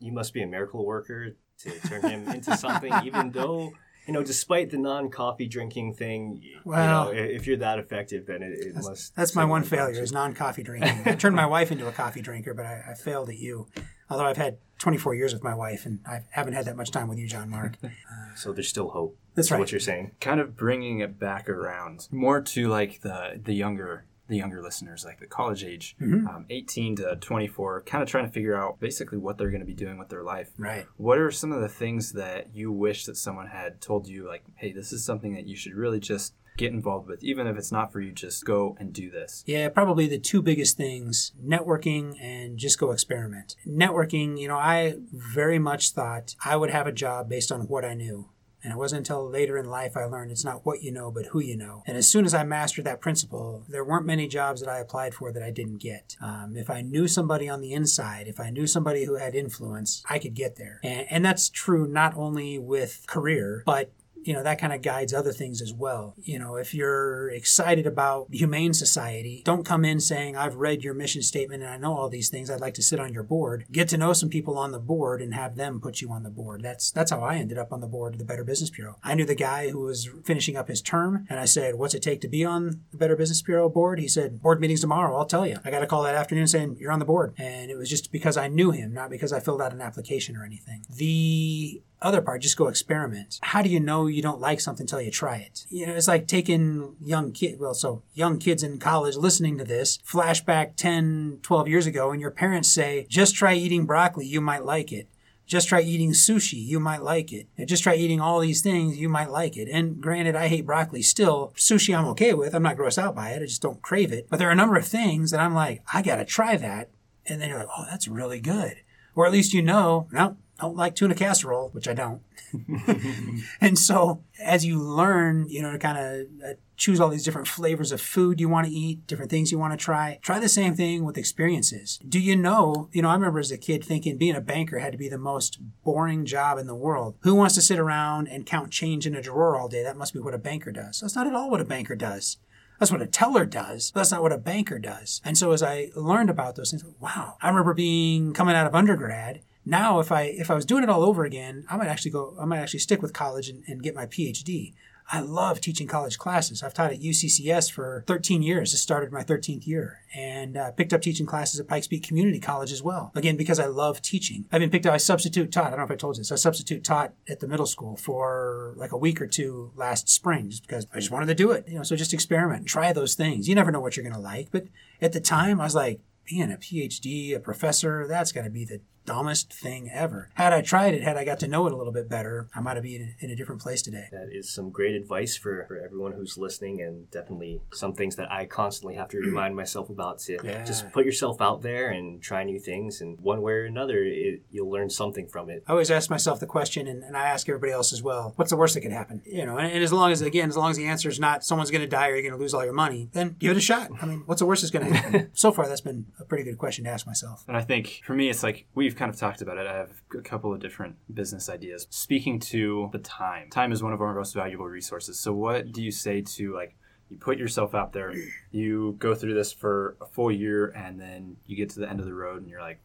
You 0.00 0.12
must 0.12 0.34
be 0.34 0.42
a 0.42 0.46
miracle 0.46 0.84
worker 0.84 1.36
to 1.58 1.88
turn 1.88 2.02
him 2.02 2.28
into 2.28 2.56
something, 2.56 2.92
even 3.04 3.30
though 3.30 3.72
you 4.06 4.12
know, 4.12 4.22
despite 4.22 4.70
the 4.70 4.78
non-coffee 4.78 5.46
drinking 5.46 5.94
thing, 5.94 6.42
well, 6.64 7.14
you 7.14 7.20
know, 7.20 7.22
if 7.22 7.46
you're 7.46 7.58
that 7.58 7.78
effective, 7.78 8.26
then 8.26 8.42
it, 8.42 8.52
it 8.52 8.74
that's, 8.74 8.88
must. 8.88 9.16
That's 9.16 9.34
my 9.36 9.44
one 9.44 9.62
failure 9.62 10.02
is 10.02 10.12
non-coffee 10.12 10.64
drinking. 10.64 11.02
I 11.06 11.14
turned 11.14 11.36
my 11.36 11.46
wife 11.46 11.70
into 11.70 11.86
a 11.86 11.92
coffee 11.92 12.20
drinker, 12.20 12.52
but 12.52 12.66
I, 12.66 12.82
I, 12.90 12.94
failed 12.94 13.28
at 13.28 13.36
you. 13.36 13.68
Although 14.12 14.26
I've 14.26 14.36
had 14.36 14.58
24 14.78 15.14
years 15.14 15.32
with 15.32 15.42
my 15.42 15.54
wife, 15.54 15.86
and 15.86 16.00
I 16.06 16.20
haven't 16.30 16.54
had 16.54 16.66
that 16.66 16.76
much 16.76 16.90
time 16.90 17.08
with 17.08 17.18
you, 17.18 17.26
John 17.26 17.50
Mark. 17.50 17.76
Uh, 18.12 18.34
so 18.34 18.52
there's 18.52 18.68
still 18.68 18.90
hope. 18.90 19.16
That's 19.34 19.50
right. 19.50 19.58
What 19.58 19.72
you're 19.72 19.80
saying. 19.80 20.12
Kind 20.20 20.40
of 20.40 20.56
bringing 20.56 21.00
it 21.00 21.18
back 21.18 21.48
around 21.48 22.08
more 22.10 22.40
to 22.40 22.68
like 22.68 23.00
the 23.00 23.40
the 23.42 23.54
younger 23.54 24.04
the 24.28 24.36
younger 24.36 24.62
listeners, 24.62 25.04
like 25.04 25.20
the 25.20 25.26
college 25.26 25.62
age, 25.62 25.96
mm-hmm. 26.00 26.26
um, 26.26 26.46
18 26.48 26.96
to 26.96 27.16
24, 27.16 27.82
kind 27.82 28.02
of 28.02 28.08
trying 28.08 28.24
to 28.24 28.30
figure 28.30 28.56
out 28.56 28.80
basically 28.80 29.18
what 29.18 29.36
they're 29.36 29.50
going 29.50 29.60
to 29.60 29.66
be 29.66 29.74
doing 29.74 29.98
with 29.98 30.08
their 30.08 30.22
life. 30.22 30.50
Right. 30.56 30.86
What 30.96 31.18
are 31.18 31.30
some 31.30 31.52
of 31.52 31.60
the 31.60 31.68
things 31.68 32.12
that 32.12 32.54
you 32.54 32.72
wish 32.72 33.04
that 33.06 33.16
someone 33.16 33.48
had 33.48 33.80
told 33.80 34.08
you, 34.08 34.26
like, 34.26 34.42
hey, 34.54 34.72
this 34.72 34.92
is 34.92 35.04
something 35.04 35.34
that 35.34 35.46
you 35.46 35.54
should 35.54 35.74
really 35.74 36.00
just 36.00 36.34
get 36.56 36.72
involved 36.72 37.08
with 37.08 37.22
even 37.24 37.46
if 37.46 37.56
it's 37.56 37.72
not 37.72 37.92
for 37.92 38.00
you 38.00 38.12
just 38.12 38.44
go 38.44 38.76
and 38.78 38.92
do 38.92 39.10
this 39.10 39.42
yeah 39.46 39.68
probably 39.68 40.06
the 40.06 40.18
two 40.18 40.42
biggest 40.42 40.76
things 40.76 41.32
networking 41.44 42.14
and 42.20 42.58
just 42.58 42.78
go 42.78 42.90
experiment 42.90 43.56
networking 43.66 44.38
you 44.38 44.48
know 44.48 44.56
i 44.56 44.94
very 45.12 45.58
much 45.58 45.90
thought 45.90 46.34
i 46.44 46.54
would 46.56 46.70
have 46.70 46.86
a 46.86 46.92
job 46.92 47.28
based 47.28 47.50
on 47.50 47.62
what 47.62 47.84
i 47.84 47.94
knew 47.94 48.28
And 48.62 48.72
it 48.72 48.76
wasn't 48.76 48.98
until 48.98 49.28
later 49.28 49.56
in 49.58 49.66
life 49.66 49.96
I 49.96 50.04
learned 50.04 50.30
it's 50.30 50.44
not 50.44 50.64
what 50.64 50.82
you 50.82 50.92
know, 50.92 51.10
but 51.10 51.26
who 51.26 51.40
you 51.40 51.56
know. 51.56 51.82
And 51.84 51.96
as 51.96 52.08
soon 52.08 52.24
as 52.24 52.32
I 52.32 52.44
mastered 52.44 52.84
that 52.84 53.00
principle, 53.00 53.64
there 53.68 53.84
weren't 53.84 54.06
many 54.06 54.28
jobs 54.28 54.60
that 54.60 54.70
I 54.70 54.78
applied 54.78 55.14
for 55.14 55.32
that 55.32 55.42
I 55.42 55.50
didn't 55.50 55.78
get. 55.78 56.16
Um, 56.20 56.56
if 56.56 56.70
I 56.70 56.80
knew 56.80 57.08
somebody 57.08 57.48
on 57.48 57.60
the 57.60 57.72
inside, 57.72 58.28
if 58.28 58.38
I 58.38 58.50
knew 58.50 58.68
somebody 58.68 59.04
who 59.04 59.16
had 59.16 59.34
influence, 59.34 60.04
I 60.08 60.20
could 60.20 60.34
get 60.34 60.56
there. 60.56 60.78
And, 60.84 61.06
and 61.10 61.24
that's 61.24 61.48
true 61.48 61.88
not 61.88 62.16
only 62.16 62.56
with 62.56 63.04
career, 63.08 63.64
but 63.66 63.90
you 64.24 64.32
know, 64.32 64.42
that 64.42 64.60
kind 64.60 64.72
of 64.72 64.82
guides 64.82 65.12
other 65.12 65.32
things 65.32 65.60
as 65.60 65.72
well. 65.72 66.14
You 66.22 66.38
know, 66.38 66.56
if 66.56 66.74
you're 66.74 67.30
excited 67.30 67.86
about 67.86 68.28
humane 68.30 68.74
society, 68.74 69.42
don't 69.44 69.64
come 69.64 69.84
in 69.84 70.00
saying, 70.00 70.36
I've 70.36 70.56
read 70.56 70.84
your 70.84 70.94
mission 70.94 71.22
statement 71.22 71.62
and 71.62 71.72
I 71.72 71.76
know 71.76 71.96
all 71.96 72.08
these 72.08 72.28
things. 72.28 72.50
I'd 72.50 72.60
like 72.60 72.74
to 72.74 72.82
sit 72.82 73.00
on 73.00 73.12
your 73.12 73.22
board. 73.22 73.66
Get 73.70 73.88
to 73.88 73.96
know 73.96 74.12
some 74.12 74.28
people 74.28 74.58
on 74.58 74.72
the 74.72 74.78
board 74.78 75.22
and 75.22 75.34
have 75.34 75.56
them 75.56 75.80
put 75.80 76.00
you 76.00 76.10
on 76.10 76.22
the 76.22 76.30
board. 76.30 76.62
That's 76.62 76.90
that's 76.90 77.10
how 77.10 77.20
I 77.20 77.36
ended 77.36 77.58
up 77.58 77.72
on 77.72 77.80
the 77.80 77.86
board 77.86 78.14
of 78.14 78.18
the 78.18 78.24
Better 78.24 78.44
Business 78.44 78.70
Bureau. 78.70 78.98
I 79.02 79.14
knew 79.14 79.24
the 79.24 79.34
guy 79.34 79.70
who 79.70 79.80
was 79.80 80.08
finishing 80.24 80.56
up 80.56 80.68
his 80.68 80.82
term 80.82 81.26
and 81.28 81.38
I 81.38 81.44
said, 81.44 81.76
What's 81.76 81.94
it 81.94 82.02
take 82.02 82.20
to 82.22 82.28
be 82.28 82.44
on 82.44 82.82
the 82.90 82.96
Better 82.96 83.16
Business 83.16 83.42
Bureau 83.42 83.68
board? 83.68 83.98
He 83.98 84.08
said, 84.08 84.42
Board 84.42 84.60
meetings 84.60 84.80
tomorrow, 84.80 85.16
I'll 85.16 85.26
tell 85.26 85.46
you. 85.46 85.58
I 85.64 85.70
got 85.70 85.82
a 85.82 85.86
call 85.86 86.02
that 86.04 86.14
afternoon 86.14 86.46
saying, 86.46 86.76
You're 86.78 86.92
on 86.92 86.98
the 86.98 87.04
board. 87.04 87.34
And 87.38 87.70
it 87.70 87.76
was 87.76 87.90
just 87.90 88.12
because 88.12 88.36
I 88.36 88.48
knew 88.48 88.70
him, 88.70 88.92
not 88.92 89.10
because 89.10 89.32
I 89.32 89.40
filled 89.40 89.62
out 89.62 89.72
an 89.72 89.80
application 89.80 90.36
or 90.36 90.44
anything. 90.44 90.84
The 90.90 91.82
other 92.02 92.20
part, 92.20 92.42
just 92.42 92.56
go 92.56 92.68
experiment. 92.68 93.38
How 93.42 93.62
do 93.62 93.68
you 93.68 93.80
know 93.80 94.06
you 94.06 94.22
don't 94.22 94.40
like 94.40 94.60
something 94.60 94.84
until 94.84 95.00
you 95.00 95.10
try 95.10 95.36
it? 95.36 95.66
You 95.68 95.86
know, 95.86 95.94
it's 95.94 96.08
like 96.08 96.26
taking 96.26 96.96
young 97.00 97.32
kids, 97.32 97.58
well, 97.58 97.74
so 97.74 98.02
young 98.14 98.38
kids 98.38 98.62
in 98.62 98.78
college 98.78 99.16
listening 99.16 99.58
to 99.58 99.64
this, 99.64 99.98
flashback 99.98 100.76
10, 100.76 101.38
12 101.42 101.68
years 101.68 101.86
ago, 101.86 102.10
and 102.10 102.20
your 102.20 102.30
parents 102.30 102.70
say, 102.70 103.06
just 103.08 103.34
try 103.34 103.54
eating 103.54 103.86
broccoli, 103.86 104.26
you 104.26 104.40
might 104.40 104.64
like 104.64 104.92
it. 104.92 105.08
Just 105.46 105.68
try 105.68 105.80
eating 105.82 106.12
sushi, 106.12 106.64
you 106.64 106.80
might 106.80 107.02
like 107.02 107.32
it. 107.32 107.46
And 107.58 107.68
just 107.68 107.82
try 107.82 107.94
eating 107.94 108.20
all 108.20 108.40
these 108.40 108.62
things, 108.62 108.96
you 108.96 109.08
might 109.08 109.30
like 109.30 109.56
it. 109.56 109.68
And 109.68 110.00
granted, 110.00 110.36
I 110.36 110.48
hate 110.48 110.64
broccoli 110.64 111.02
still. 111.02 111.52
Sushi 111.56 111.96
I'm 111.96 112.06
okay 112.06 112.32
with. 112.32 112.54
I'm 112.54 112.62
not 112.62 112.76
grossed 112.76 112.96
out 112.96 113.14
by 113.14 113.30
it. 113.30 113.42
I 113.42 113.46
just 113.46 113.60
don't 113.60 113.82
crave 113.82 114.12
it. 114.12 114.28
But 114.30 114.38
there 114.38 114.48
are 114.48 114.52
a 114.52 114.56
number 114.56 114.76
of 114.76 114.86
things 114.86 115.30
that 115.30 115.40
I'm 115.40 115.54
like, 115.54 115.82
I 115.92 116.00
gotta 116.00 116.24
try 116.24 116.56
that. 116.56 116.90
And 117.26 117.40
then 117.40 117.50
you're 117.50 117.58
like, 117.58 117.68
oh, 117.76 117.84
that's 117.90 118.08
really 118.08 118.40
good. 118.40 118.76
Or 119.14 119.26
at 119.26 119.32
least 119.32 119.52
you 119.52 119.62
know, 119.62 120.08
no, 120.10 120.36
don't 120.62 120.76
like 120.76 120.94
tuna 120.94 121.14
casserole, 121.14 121.70
which 121.70 121.88
I 121.88 121.94
don't. 121.94 122.22
and 123.60 123.78
so 123.78 124.22
as 124.40 124.64
you 124.64 124.78
learn, 124.78 125.46
you 125.48 125.60
know, 125.60 125.72
to 125.72 125.78
kind 125.78 125.98
of 125.98 126.26
uh, 126.44 126.52
choose 126.76 127.00
all 127.00 127.08
these 127.08 127.24
different 127.24 127.48
flavors 127.48 127.92
of 127.92 128.00
food 128.00 128.40
you 128.40 128.48
want 128.48 128.66
to 128.66 128.72
eat, 128.72 129.06
different 129.06 129.30
things 129.30 129.50
you 129.50 129.58
want 129.58 129.72
to 129.72 129.82
try, 129.82 130.18
try 130.22 130.38
the 130.38 130.48
same 130.48 130.74
thing 130.74 131.04
with 131.04 131.18
experiences. 131.18 131.98
Do 132.08 132.20
you 132.20 132.36
know, 132.36 132.88
you 132.92 133.02
know, 133.02 133.08
I 133.08 133.14
remember 133.14 133.38
as 133.38 133.50
a 133.50 133.58
kid 133.58 133.84
thinking 133.84 134.18
being 134.18 134.36
a 134.36 134.40
banker 134.40 134.78
had 134.78 134.92
to 134.92 134.98
be 134.98 135.08
the 135.08 135.18
most 135.18 135.58
boring 135.84 136.24
job 136.24 136.58
in 136.58 136.66
the 136.66 136.74
world. 136.74 137.16
Who 137.20 137.34
wants 137.34 137.54
to 137.56 137.62
sit 137.62 137.78
around 137.78 138.28
and 138.28 138.46
count 138.46 138.70
change 138.70 139.06
in 139.06 139.14
a 139.14 139.22
drawer 139.22 139.56
all 139.56 139.68
day? 139.68 139.82
That 139.82 139.96
must 139.96 140.14
be 140.14 140.20
what 140.20 140.34
a 140.34 140.38
banker 140.38 140.72
does. 140.72 141.00
That's 141.00 141.16
not 141.16 141.26
at 141.26 141.34
all 141.34 141.50
what 141.50 141.60
a 141.60 141.64
banker 141.64 141.96
does. 141.96 142.38
That's 142.78 142.90
what 142.90 143.02
a 143.02 143.06
teller 143.06 143.44
does. 143.44 143.92
That's 143.94 144.10
not 144.10 144.22
what 144.22 144.32
a 144.32 144.38
banker 144.38 144.78
does. 144.78 145.20
And 145.24 145.38
so 145.38 145.52
as 145.52 145.62
I 145.62 145.90
learned 145.94 146.30
about 146.30 146.56
those 146.56 146.70
things, 146.70 146.84
wow, 146.98 147.36
I 147.40 147.48
remember 147.48 147.74
being 147.74 148.32
coming 148.32 148.56
out 148.56 148.66
of 148.66 148.74
undergrad 148.74 149.42
now 149.64 150.00
if 150.00 150.10
i 150.10 150.22
if 150.22 150.50
i 150.50 150.54
was 150.54 150.64
doing 150.64 150.82
it 150.82 150.90
all 150.90 151.04
over 151.04 151.24
again 151.24 151.64
i 151.68 151.76
might 151.76 151.88
actually 151.88 152.10
go 152.10 152.34
i 152.40 152.44
might 152.44 152.58
actually 152.58 152.80
stick 152.80 153.02
with 153.02 153.12
college 153.12 153.48
and, 153.48 153.62
and 153.66 153.82
get 153.82 153.94
my 153.94 154.06
phd 154.06 154.72
i 155.10 155.20
love 155.20 155.60
teaching 155.60 155.86
college 155.86 156.18
classes. 156.18 156.62
I've 156.62 156.74
taught 156.74 156.92
at 156.92 157.00
uccs 157.00 157.70
for 157.70 158.04
13 158.06 158.42
years. 158.42 158.72
This 158.72 158.80
started 158.80 159.12
my 159.12 159.22
13th 159.22 159.66
year. 159.66 160.00
And 160.14 160.56
uh, 160.56 160.70
picked 160.72 160.92
up 160.92 161.02
teaching 161.02 161.26
classes 161.26 161.58
at 161.60 161.68
pikes 161.68 161.86
peak 161.86 162.06
community 162.06 162.38
college 162.40 162.72
as 162.72 162.82
well. 162.82 163.12
Again 163.14 163.36
because 163.36 163.58
i 163.58 163.66
love 163.66 164.00
teaching. 164.00 164.46
I've 164.52 164.60
been 164.60 164.70
picked 164.70 164.86
up 164.86 164.94
i 164.94 164.98
substitute 164.98 165.52
taught 165.52 165.66
i 165.66 165.70
don't 165.70 165.78
know 165.78 165.84
if 165.84 165.90
i 165.90 165.96
told 165.96 166.16
you 166.16 166.20
this 166.20 166.32
i 166.32 166.36
substitute 166.36 166.84
taught 166.84 167.12
at 167.28 167.40
the 167.40 167.48
middle 167.48 167.66
school 167.66 167.96
for 167.96 168.74
like 168.76 168.92
a 168.92 168.96
week 168.96 169.20
or 169.20 169.26
two 169.26 169.72
last 169.76 170.08
spring 170.08 170.50
just 170.50 170.66
because 170.66 170.86
i 170.94 170.98
just 170.98 171.10
wanted 171.10 171.26
to 171.26 171.34
do 171.34 171.50
it 171.50 171.66
you 171.68 171.74
know 171.74 171.82
so 171.82 171.96
just 171.96 172.14
experiment 172.14 172.60
and 172.60 172.68
try 172.68 172.92
those 172.92 173.14
things. 173.14 173.48
You 173.48 173.54
never 173.54 173.70
know 173.70 173.80
what 173.80 173.96
you're 173.96 174.04
going 174.04 174.14
to 174.14 174.20
like. 174.20 174.50
But 174.50 174.66
at 175.00 175.12
the 175.12 175.20
time 175.20 175.60
i 175.60 175.64
was 175.64 175.74
like 175.74 176.00
being 176.24 176.52
a 176.52 176.56
phd 176.56 177.34
a 177.34 177.40
professor 177.40 178.06
that's 178.08 178.32
got 178.32 178.42
to 178.42 178.50
be 178.50 178.64
the 178.64 178.80
dumbest 179.04 179.52
thing 179.52 179.90
ever. 179.92 180.28
Had 180.34 180.52
I 180.52 180.60
tried 180.60 180.94
it, 180.94 181.02
had 181.02 181.16
I 181.16 181.24
got 181.24 181.40
to 181.40 181.48
know 181.48 181.66
it 181.66 181.72
a 181.72 181.76
little 181.76 181.92
bit 181.92 182.08
better, 182.08 182.48
I 182.54 182.60
might 182.60 182.76
have 182.76 182.84
been 182.84 183.14
in 183.20 183.30
a 183.30 183.36
different 183.36 183.60
place 183.60 183.82
today. 183.82 184.08
That 184.10 184.28
is 184.32 184.50
some 184.50 184.70
great 184.70 184.94
advice 184.94 185.36
for, 185.36 185.64
for 185.66 185.78
everyone 185.78 186.12
who's 186.12 186.38
listening, 186.38 186.80
and 186.82 187.10
definitely 187.10 187.60
some 187.72 187.94
things 187.94 188.16
that 188.16 188.30
I 188.30 188.46
constantly 188.46 188.96
have 188.96 189.08
to 189.08 189.18
remind 189.20 189.56
myself 189.56 189.90
about 189.90 190.18
to 190.20 190.38
yeah. 190.42 190.64
just 190.64 190.90
put 190.92 191.04
yourself 191.04 191.40
out 191.40 191.62
there 191.62 191.90
and 191.90 192.22
try 192.22 192.44
new 192.44 192.58
things. 192.58 193.00
And 193.00 193.18
one 193.20 193.42
way 193.42 193.52
or 193.52 193.64
another, 193.64 194.02
it, 194.02 194.42
you'll 194.50 194.70
learn 194.70 194.90
something 194.90 195.26
from 195.26 195.50
it. 195.50 195.64
I 195.66 195.72
always 195.72 195.90
ask 195.90 196.10
myself 196.10 196.40
the 196.40 196.46
question, 196.46 196.86
and, 196.86 197.02
and 197.02 197.16
I 197.16 197.26
ask 197.26 197.48
everybody 197.48 197.72
else 197.72 197.92
as 197.92 198.02
well 198.02 198.32
what's 198.36 198.50
the 198.50 198.56
worst 198.56 198.74
that 198.74 198.80
could 198.80 198.92
happen? 198.92 199.22
You 199.24 199.46
know, 199.46 199.56
and, 199.56 199.72
and 199.72 199.82
as 199.82 199.92
long 199.92 200.10
as, 200.12 200.22
again, 200.22 200.48
as 200.48 200.56
long 200.56 200.70
as 200.70 200.76
the 200.76 200.86
answer 200.86 201.08
is 201.08 201.20
not 201.20 201.44
someone's 201.44 201.70
going 201.70 201.82
to 201.82 201.86
die 201.86 202.08
or 202.08 202.14
you're 202.14 202.22
going 202.22 202.32
to 202.32 202.38
lose 202.38 202.54
all 202.54 202.64
your 202.64 202.72
money, 202.72 203.08
then 203.12 203.36
give 203.38 203.50
it 203.52 203.56
a 203.56 203.60
shot. 203.60 203.90
I 204.00 204.06
mean, 204.06 204.22
what's 204.26 204.40
the 204.40 204.46
worst 204.46 204.62
that's 204.62 204.70
going 204.70 204.86
to 204.86 204.94
happen? 204.94 205.30
so 205.34 205.52
far, 205.52 205.68
that's 205.68 205.80
been 205.80 206.06
a 206.18 206.24
pretty 206.24 206.44
good 206.44 206.58
question 206.58 206.84
to 206.84 206.90
ask 206.90 207.06
myself. 207.06 207.44
And 207.48 207.56
I 207.56 207.62
think 207.62 208.02
for 208.04 208.14
me, 208.14 208.30
it's 208.30 208.42
like 208.42 208.66
we've 208.74 208.91
kind 208.96 209.10
of 209.10 209.18
talked 209.18 209.42
about 209.42 209.58
it. 209.58 209.66
I 209.66 209.74
have 209.74 209.90
a 210.16 210.22
couple 210.22 210.52
of 210.52 210.60
different 210.60 210.96
business 211.12 211.48
ideas. 211.48 211.86
Speaking 211.90 212.38
to 212.40 212.88
the 212.92 212.98
time, 212.98 213.50
time 213.50 213.72
is 213.72 213.82
one 213.82 213.92
of 213.92 214.00
our 214.00 214.14
most 214.14 214.34
valuable 214.34 214.66
resources. 214.66 215.18
So, 215.18 215.32
what 215.32 215.72
do 215.72 215.82
you 215.82 215.90
say 215.90 216.22
to 216.22 216.54
like 216.54 216.76
you 217.12 217.18
put 217.18 217.38
yourself 217.38 217.74
out 217.74 217.92
there, 217.92 218.14
you 218.50 218.96
go 218.98 219.14
through 219.14 219.34
this 219.34 219.52
for 219.52 219.96
a 220.00 220.06
full 220.06 220.32
year, 220.32 220.68
and 220.68 220.98
then 220.98 221.36
you 221.46 221.56
get 221.56 221.68
to 221.70 221.80
the 221.80 221.88
end 221.88 222.00
of 222.00 222.06
the 222.06 222.14
road, 222.14 222.40
and 222.40 222.50
you're 222.50 222.62
like, 222.62 222.80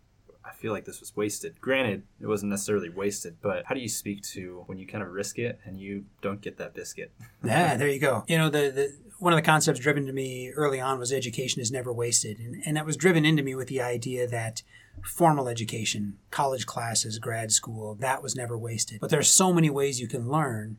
I 0.47 0.53
feel 0.53 0.71
like 0.71 0.85
this 0.85 0.99
was 0.99 1.15
wasted. 1.15 1.59
Granted, 1.59 2.03
it 2.21 2.27
wasn't 2.27 2.51
necessarily 2.51 2.89
wasted, 2.89 3.37
but 3.41 3.65
how 3.65 3.75
do 3.75 3.81
you 3.81 3.89
speak 3.89 4.21
to 4.33 4.63
when 4.67 4.77
you 4.77 4.87
kind 4.87 5.03
of 5.03 5.11
risk 5.11 5.39
it 5.39 5.59
and 5.65 5.79
you 5.79 6.05
don't 6.21 6.41
get 6.41 6.57
that 6.57 6.73
biscuit? 6.73 7.11
yeah, 7.43 7.75
there 7.75 7.89
you 7.89 7.99
go. 7.99 8.23
You 8.27 8.37
know, 8.37 8.49
the, 8.49 8.71
the 8.71 8.97
one 9.19 9.33
of 9.33 9.37
the 9.37 9.43
concepts 9.43 9.79
driven 9.79 10.05
to 10.05 10.13
me 10.13 10.51
early 10.51 10.79
on 10.79 10.99
was 10.99 11.11
education 11.11 11.61
is 11.61 11.71
never 11.71 11.91
wasted. 11.91 12.39
And, 12.39 12.61
and 12.65 12.77
that 12.77 12.85
was 12.85 12.95
driven 12.95 13.25
into 13.25 13.43
me 13.43 13.55
with 13.55 13.67
the 13.67 13.81
idea 13.81 14.27
that 14.27 14.63
formal 15.03 15.47
education, 15.47 16.17
college 16.31 16.65
classes, 16.65 17.19
grad 17.19 17.51
school, 17.51 17.95
that 17.95 18.21
was 18.21 18.35
never 18.35 18.57
wasted. 18.57 18.99
But 18.99 19.09
there's 19.09 19.29
so 19.29 19.53
many 19.53 19.69
ways 19.69 19.99
you 19.99 20.07
can 20.07 20.29
learn 20.29 20.77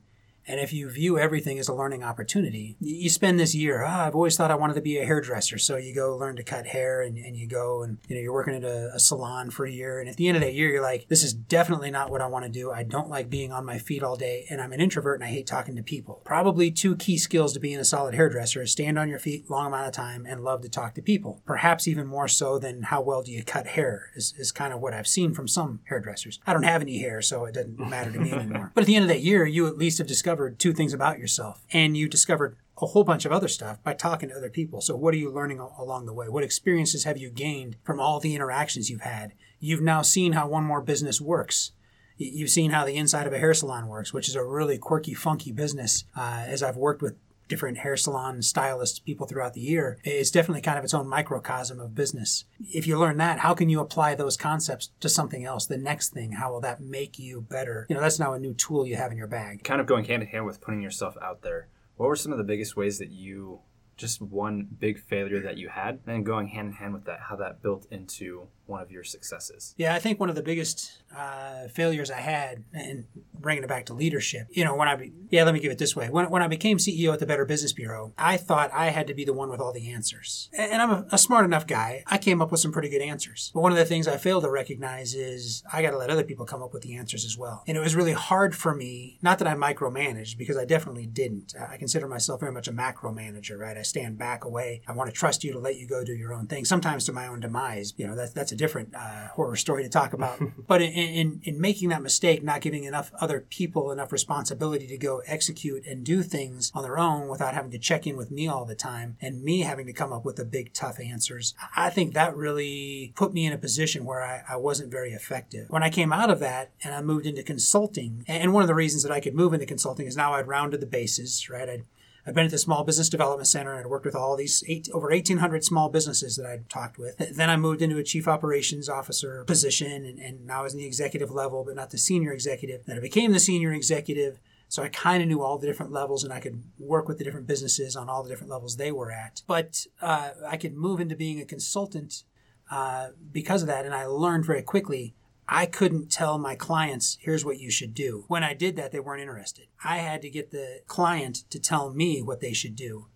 and 0.49 0.61
if 0.61 0.73
you 0.73 0.89
view 0.89 1.19
everything 1.19 1.59
as 1.59 1.69
a 1.69 1.75
learning 1.75 2.03
opportunity, 2.03 2.77
you 2.81 3.11
spend 3.11 3.39
this 3.39 3.55
year, 3.55 3.85
oh, 3.85 3.89
I've 3.89 4.15
always 4.15 4.37
thought 4.37 4.51
I 4.51 4.55
wanted 4.55 4.75
to 4.75 4.81
be 4.81 4.99
a 4.99 5.05
hairdresser. 5.05 5.59
So 5.59 5.77
you 5.77 5.95
go 5.95 6.17
learn 6.17 6.37
to 6.37 6.43
cut 6.43 6.67
hair 6.67 7.03
and, 7.03 7.19
and 7.19 7.37
you 7.37 7.47
go 7.47 7.83
and 7.83 7.99
you 8.09 8.17
know, 8.17 8.23
you're 8.23 8.33
working 8.33 8.55
at 8.55 8.65
a, 8.65 8.95
a 8.95 8.99
salon 8.99 9.51
for 9.51 9.67
a 9.67 9.71
year. 9.71 10.01
And 10.01 10.09
at 10.09 10.17
the 10.17 10.27
end 10.27 10.37
of 10.37 10.43
that 10.43 10.55
year, 10.55 10.71
you're 10.71 10.83
like, 10.83 11.07
this 11.09 11.23
is 11.23 11.35
definitely 11.35 11.91
not 11.91 12.11
what 12.11 12.23
I 12.23 12.27
want 12.27 12.47
to 12.47 12.51
do. 12.51 12.71
I 12.71 12.83
don't 12.83 13.11
like 13.11 13.29
being 13.29 13.53
on 13.53 13.67
my 13.67 13.79
feet 13.79 14.03
all 14.03 14.17
day. 14.17 14.47
And 14.49 14.61
I'm 14.61 14.73
an 14.73 14.81
introvert 14.81 15.21
and 15.21 15.29
I 15.29 15.33
hate 15.33 15.47
talking 15.47 15.77
to 15.77 15.83
people. 15.83 16.23
Probably 16.25 16.71
two 16.71 16.97
key 16.97 17.19
skills 17.19 17.53
to 17.53 17.61
being 17.61 17.79
a 17.79 17.85
solid 17.85 18.15
hairdresser 18.15 18.63
is 18.63 18.73
stand 18.73 18.99
on 18.99 19.09
your 19.09 19.19
feet 19.19 19.51
long 19.51 19.67
amount 19.67 19.87
of 19.87 19.93
time 19.93 20.25
and 20.27 20.43
love 20.43 20.63
to 20.63 20.69
talk 20.71 20.95
to 20.95 21.03
people. 21.03 21.43
Perhaps 21.45 21.87
even 21.87 22.07
more 22.07 22.29
so 22.29 22.59
than 22.59 22.85
how 22.85 23.03
well 23.03 23.23
do 23.23 23.33
you 23.33 23.43
cut 23.43 23.67
hair 23.67 24.11
is, 24.15 24.33
is 24.39 24.51
kind 24.51 24.73
of 24.73 24.81
what 24.81 24.95
I've 24.95 25.07
seen 25.07 25.35
from 25.35 25.47
some 25.47 25.81
hairdressers. 25.85 26.41
I 26.47 26.55
don't 26.55 26.63
have 26.63 26.81
any 26.81 26.99
hair, 26.99 27.21
so 27.21 27.45
it 27.45 27.55
doesn't 27.55 27.79
matter 27.79 28.11
to 28.13 28.19
me 28.19 28.33
anymore. 28.33 28.73
But 28.75 28.83
at 28.83 28.87
the 28.87 28.97
end 28.97 29.05
of 29.05 29.09
that 29.09 29.21
year, 29.21 29.45
you 29.45 29.67
at 29.67 29.77
least 29.77 29.99
have 29.99 30.07
discovered 30.07 30.38
discovered 30.39 30.59
two 30.61 30.73
things 30.73 30.93
about 30.93 31.19
yourself 31.19 31.65
and 31.73 31.97
you 31.97 32.09
discovered 32.09 32.57
a 32.81 32.87
whole 32.87 33.03
bunch 33.03 33.25
of 33.25 33.33
other 33.33 33.49
stuff 33.49 33.83
by 33.83 33.93
talking 33.93 34.29
to 34.29 34.37
other 34.37 34.49
people. 34.49 34.81
So, 34.81 34.95
what 34.95 35.13
are 35.13 35.17
you 35.17 35.33
learning 35.33 35.59
along 35.59 36.07
the 36.07 36.13
way? 36.13 36.29
What 36.29 36.45
experiences 36.45 37.03
have 37.03 37.19
you 37.19 37.29
gained 37.29 37.75
from 37.83 37.99
all 37.99 38.21
the 38.21 38.37
interactions 38.37 38.89
you've 38.89 39.01
had? 39.01 39.33
You've 39.59 39.83
now 39.83 40.03
seen 40.03 40.35
how 40.35 40.47
one 40.47 40.63
more 40.63 40.81
business 40.81 41.21
works. 41.21 41.73
You've 42.17 42.51
seen 42.51 42.71
how 42.71 42.85
the 42.85 42.97
inside 42.97 43.27
of 43.27 43.33
a 43.33 43.39
hair 43.39 43.53
salon 43.53 43.89
works, 43.89 44.13
which 44.13 44.29
is 44.29 44.37
a 44.37 44.45
really 44.45 44.79
quirky, 44.79 45.15
funky 45.15 45.51
business. 45.51 46.05
Uh, 46.17 46.45
as 46.47 46.63
I've 46.63 46.77
worked 46.77 47.03
with 47.03 47.17
different 47.49 47.79
hair 47.79 47.97
salon 47.97 48.43
stylists, 48.43 48.99
people 48.99 49.27
throughout 49.27 49.55
the 49.55 49.61
year. 49.61 49.99
It's 50.05 50.31
definitely 50.31 50.63
kind 50.63 50.79
of 50.79 50.85
its 50.85 50.95
own 50.95 51.09
microcosm 51.09 51.81
of 51.81 51.95
business. 51.95 52.45
If 52.61 52.87
you 52.87 52.99
learn 52.99 53.17
that, 53.19 53.41
how 53.41 53.55
can 53.55 53.69
you 53.69 53.81
apply 53.81 54.15
those 54.15 54.37
concepts 54.37 54.91
to 55.01 55.09
something 55.09 55.45
else? 55.45 55.67
The 55.67 55.79
next 55.79 56.11
thing, 56.11 56.33
how 56.33 56.53
will 56.53 56.61
that 56.61 56.81
make 56.81 57.19
you 57.19 57.41
better? 57.41 57.87
You 57.89 57.95
know, 57.95 58.03
that's 58.03 58.19
now 58.19 58.35
a 58.35 58.39
new 58.39 58.55
tool 58.55 58.87
you 58.87 58.97
have 58.97 59.13
in 59.13 59.19
your 59.19 59.27
bag. 59.27 59.65
Kind 59.65 59.81
of 59.81 59.87
going 59.87 60.05
hand 60.05 60.23
in 60.23 60.29
hand 60.29 60.47
with 60.47 60.61
putting 60.61 60.83
yourself 60.83 61.17
out 61.23 61.43
there. 61.43 61.69
What 61.97 62.09
were 62.09 62.17
some 62.17 62.33
of 62.33 62.39
the 62.39 62.45
biggest 62.45 62.77
ways 62.77 62.99
that 62.99 63.11
you 63.11 63.61
just 63.97 64.23
one 64.23 64.69
big 64.79 64.99
failure 64.99 65.41
that 65.41 65.59
you 65.59 65.69
had 65.69 65.99
and 66.07 66.25
going 66.25 66.47
hand 66.49 66.69
in 66.69 66.73
hand 66.75 66.95
with 66.95 67.05
that 67.05 67.19
how 67.29 67.37
that 67.37 67.61
built 67.61 67.87
into 67.91 68.47
one 68.69 68.81
of 68.81 68.91
your 68.91 69.05
successes? 69.05 69.75
Yeah 69.77 69.95
i 69.95 69.99
think 69.99 70.19
one 70.19 70.29
of 70.29 70.35
the 70.35 70.43
biggest 70.43 70.99
uh, 71.17 71.69
failures 71.69 72.11
i 72.11 72.21
had 72.21 72.65
and 72.73 73.05
bringing 73.35 73.63
it 73.63 73.69
back 73.69 73.87
to 73.87 73.95
leadership 73.95 74.47
you 74.51 74.65
know 74.65 74.75
when 74.75 74.89
i 74.89 74.97
be, 74.97 75.13
yeah 75.31 75.45
let 75.45 75.55
me 75.55 75.61
give 75.61 75.73
it 75.73 75.79
this 75.79 75.95
way. 75.95 76.09
When, 76.09 76.31
when 76.31 76.43
i 76.43 76.49
became 76.49 76.79
ceo 76.79 77.13
at 77.13 77.19
the 77.19 77.27
better 77.27 77.45
business 77.45 77.73
bureau 77.73 78.13
i 78.19 78.37
thought 78.37 78.71
i 78.73 78.87
had 78.87 79.07
to 79.07 79.15
be 79.15 79.25
the 79.25 79.33
one 79.33 79.51
with 79.51 79.61
all 79.61 79.73
the 79.73 79.91
answers. 79.91 80.49
And 80.57 80.81
i'm 80.81 80.91
a, 80.91 81.07
a 81.13 81.19
smart 81.19 81.45
enough 81.45 81.67
guy. 81.67 82.03
I 82.07 82.19
came 82.19 82.41
up 82.41 82.51
with 82.51 82.61
some 82.61 82.73
pretty 82.73 82.89
good 82.89 83.03
answers. 83.03 83.51
But 83.55 83.61
one 83.61 83.73
of 83.73 83.79
the 83.79 83.85
things 83.85 84.09
i 84.09 84.17
failed 84.17 84.45
to 84.45 84.51
recognize 84.51 85.15
is 85.15 85.63
i 85.73 85.83
got 85.83 85.91
to 85.91 85.99
let 85.99 86.11
other 86.11 86.25
people 86.25 86.47
come 86.47 86.63
up 86.63 86.73
with 86.73 86.83
the 86.83 86.97
answers 86.97 87.25
as 87.25 87.37
well. 87.37 87.65
And 87.67 87.77
it 87.77 87.81
was 87.81 87.95
really 87.95 88.13
hard 88.13 88.57
for 88.57 88.75
me 88.75 89.19
not 89.23 89.39
that 89.39 89.49
i 89.49 89.55
micromanaged 89.55 90.39
because 90.39 90.57
i 90.57 90.65
definitely 90.65 91.07
didn't. 91.07 91.55
I 91.59 91.77
consider 91.77 92.09
myself 92.09 92.41
very 92.41 92.53
much 92.53 92.69
a 92.69 92.73
macro 92.73 93.13
manager 93.13 93.59
right? 93.59 93.77
I 93.77 93.83
stand 93.83 94.19
back 94.19 94.45
away. 94.45 94.83
I 94.87 94.93
want 94.93 95.11
to 95.11 95.17
trust 95.17 95.45
you 95.45 95.53
to 95.53 95.59
let 95.59 95.77
you 95.77 95.87
go 95.87 96.05
do 96.05 96.15
your 96.15 96.33
own 96.33 96.47
thing, 96.47 96.65
sometimes 96.65 97.05
to 97.07 97.13
my 97.13 97.27
own 97.27 97.41
demise. 97.41 97.93
You 97.97 98.07
know, 98.07 98.15
that's, 98.15 98.33
that's 98.33 98.53
a 98.53 98.57
different 98.59 98.95
uh, 98.95 99.29
horror 99.29 99.57
story 99.57 99.83
to 99.83 99.89
talk 99.89 100.13
about. 100.13 100.39
but 100.67 100.83
in, 100.83 100.93
in 100.93 101.41
in 101.45 101.61
making 101.61 101.89
that 101.89 102.03
mistake, 102.03 102.43
not 102.43 102.61
giving 102.61 102.85
enough 102.85 103.11
other 103.21 103.41
people 103.49 103.91
enough 103.91 104.13
responsibility 104.13 104.87
to 104.87 104.99
go 104.99 105.23
execute 105.27 105.87
and 105.87 106.05
do 106.05 106.23
things 106.23 106.71
on 106.75 106.83
their 106.83 106.99
own 106.99 107.29
without 107.29 107.55
having 107.55 107.71
to 107.71 107.79
check 107.79 108.07
in 108.07 108.17
with 108.17 108.31
me 108.31 108.47
all 108.47 108.65
the 108.65 108.75
time, 108.75 109.17
and 109.21 109.43
me 109.43 109.61
having 109.61 109.87
to 109.87 109.93
come 109.93 110.13
up 110.13 110.25
with 110.25 110.37
the 110.37 110.45
big 110.45 110.75
tough 110.75 111.01
answers, 111.01 111.55
I 111.75 111.91
think 111.91 112.15
that 112.15 112.37
really 112.37 113.13
put 113.17 113.33
me 113.33 113.47
in 113.47 113.53
a 113.53 113.59
position 113.59 114.05
where 114.05 114.23
I, 114.23 114.43
I 114.49 114.57
wasn't 114.57 114.91
very 114.91 115.13
effective. 115.13 115.71
When 115.71 115.83
I 115.83 115.91
came 115.91 116.13
out 116.13 116.31
of 116.31 116.41
that 116.41 116.73
and 116.83 116.95
I 116.95 117.01
moved 117.01 117.27
into 117.27 117.43
consulting, 117.43 118.25
and 118.27 118.53
one 118.53 118.63
of 118.63 118.69
the 118.69 118.75
reasons 118.75 119.03
that 119.05 119.13
I 119.13 119.21
could 119.21 119.35
move 119.35 119.55
into 119.55 119.67
consulting 119.67 120.07
is 120.07 120.17
now 120.17 120.35
I'd 120.35 120.49
rounded 120.49 120.81
the 120.81 120.87
bases, 120.87 121.49
right? 121.49 121.69
I'd 121.69 121.85
I've 122.29 122.35
been 122.35 122.45
at 122.45 122.51
the 122.51 122.59
Small 122.59 122.85
Business 122.85 123.09
Development 123.09 123.49
Center 123.49 123.71
and 123.73 123.81
I'd 123.81 123.87
worked 123.87 124.05
with 124.05 124.15
all 124.15 124.37
these 124.37 124.63
eight, 124.69 124.87
over 124.93 125.09
1,800 125.09 125.65
small 125.65 125.89
businesses 125.89 126.37
that 126.37 126.45
I'd 126.45 126.69
talked 126.69 126.99
with. 126.99 127.17
Then 127.35 127.49
I 127.49 127.57
moved 127.57 127.81
into 127.81 127.97
a 127.97 128.05
chief 128.05 128.29
operations 128.29 128.87
officer 128.87 129.45
position 129.47 130.05
and, 130.05 130.19
and 130.19 130.47
now 130.47 130.61
I 130.61 130.63
was 130.65 130.75
in 130.75 130.79
the 130.79 130.85
executive 130.85 131.31
level, 131.31 131.65
but 131.65 131.75
not 131.75 131.89
the 131.89 131.97
senior 131.97 132.31
executive. 132.33 132.85
Then 132.85 132.99
I 132.99 133.01
became 133.01 133.33
the 133.33 133.41
senior 133.41 133.73
executive. 133.73 134.41
So 134.69 134.83
I 134.83 134.91
kind 134.91 135.23
of 135.23 135.29
knew 135.31 135.41
all 135.41 135.57
the 135.57 135.67
different 135.67 135.91
levels 135.91 136.23
and 136.23 136.31
I 136.31 136.41
could 136.41 136.63
work 136.79 137.09
with 137.09 137.17
the 137.17 137.25
different 137.25 137.47
businesses 137.47 137.97
on 137.97 138.11
all 138.11 138.23
the 138.23 138.29
different 138.29 138.53
levels 138.53 138.77
they 138.77 138.93
were 138.93 139.11
at. 139.11 139.41
But 139.47 139.87
uh, 140.03 140.33
I 140.47 140.59
could 140.59 140.75
move 140.75 141.01
into 141.01 141.17
being 141.17 141.41
a 141.41 141.47
consultant 141.47 142.25
uh, 142.71 143.09
because 143.33 143.63
of 143.63 143.69
that. 143.69 143.87
And 143.87 143.95
I 143.95 144.05
learned 144.05 144.45
very 144.45 144.61
quickly 144.61 145.15
I 145.49 145.65
couldn't 145.65 146.11
tell 146.11 146.37
my 146.39 146.55
clients, 146.55 147.17
here's 147.23 147.45
what 147.45 147.59
you 147.59 147.71
should 147.71 147.95
do. 147.95 148.25
When 148.29 148.45
I 148.45 148.53
did 148.53 148.77
that, 148.77 148.93
they 148.93 149.01
weren't 149.01 149.23
interested. 149.23 149.69
I 149.83 149.99
had 149.99 150.21
to 150.23 150.31
get 150.31 150.51
the 150.51 150.83
client 150.87 151.45
to 151.51 151.59
tell 151.59 151.93
me 151.93 152.21
what 152.21 152.41
they 152.41 152.53
should 152.53 152.77
do. 152.77 153.07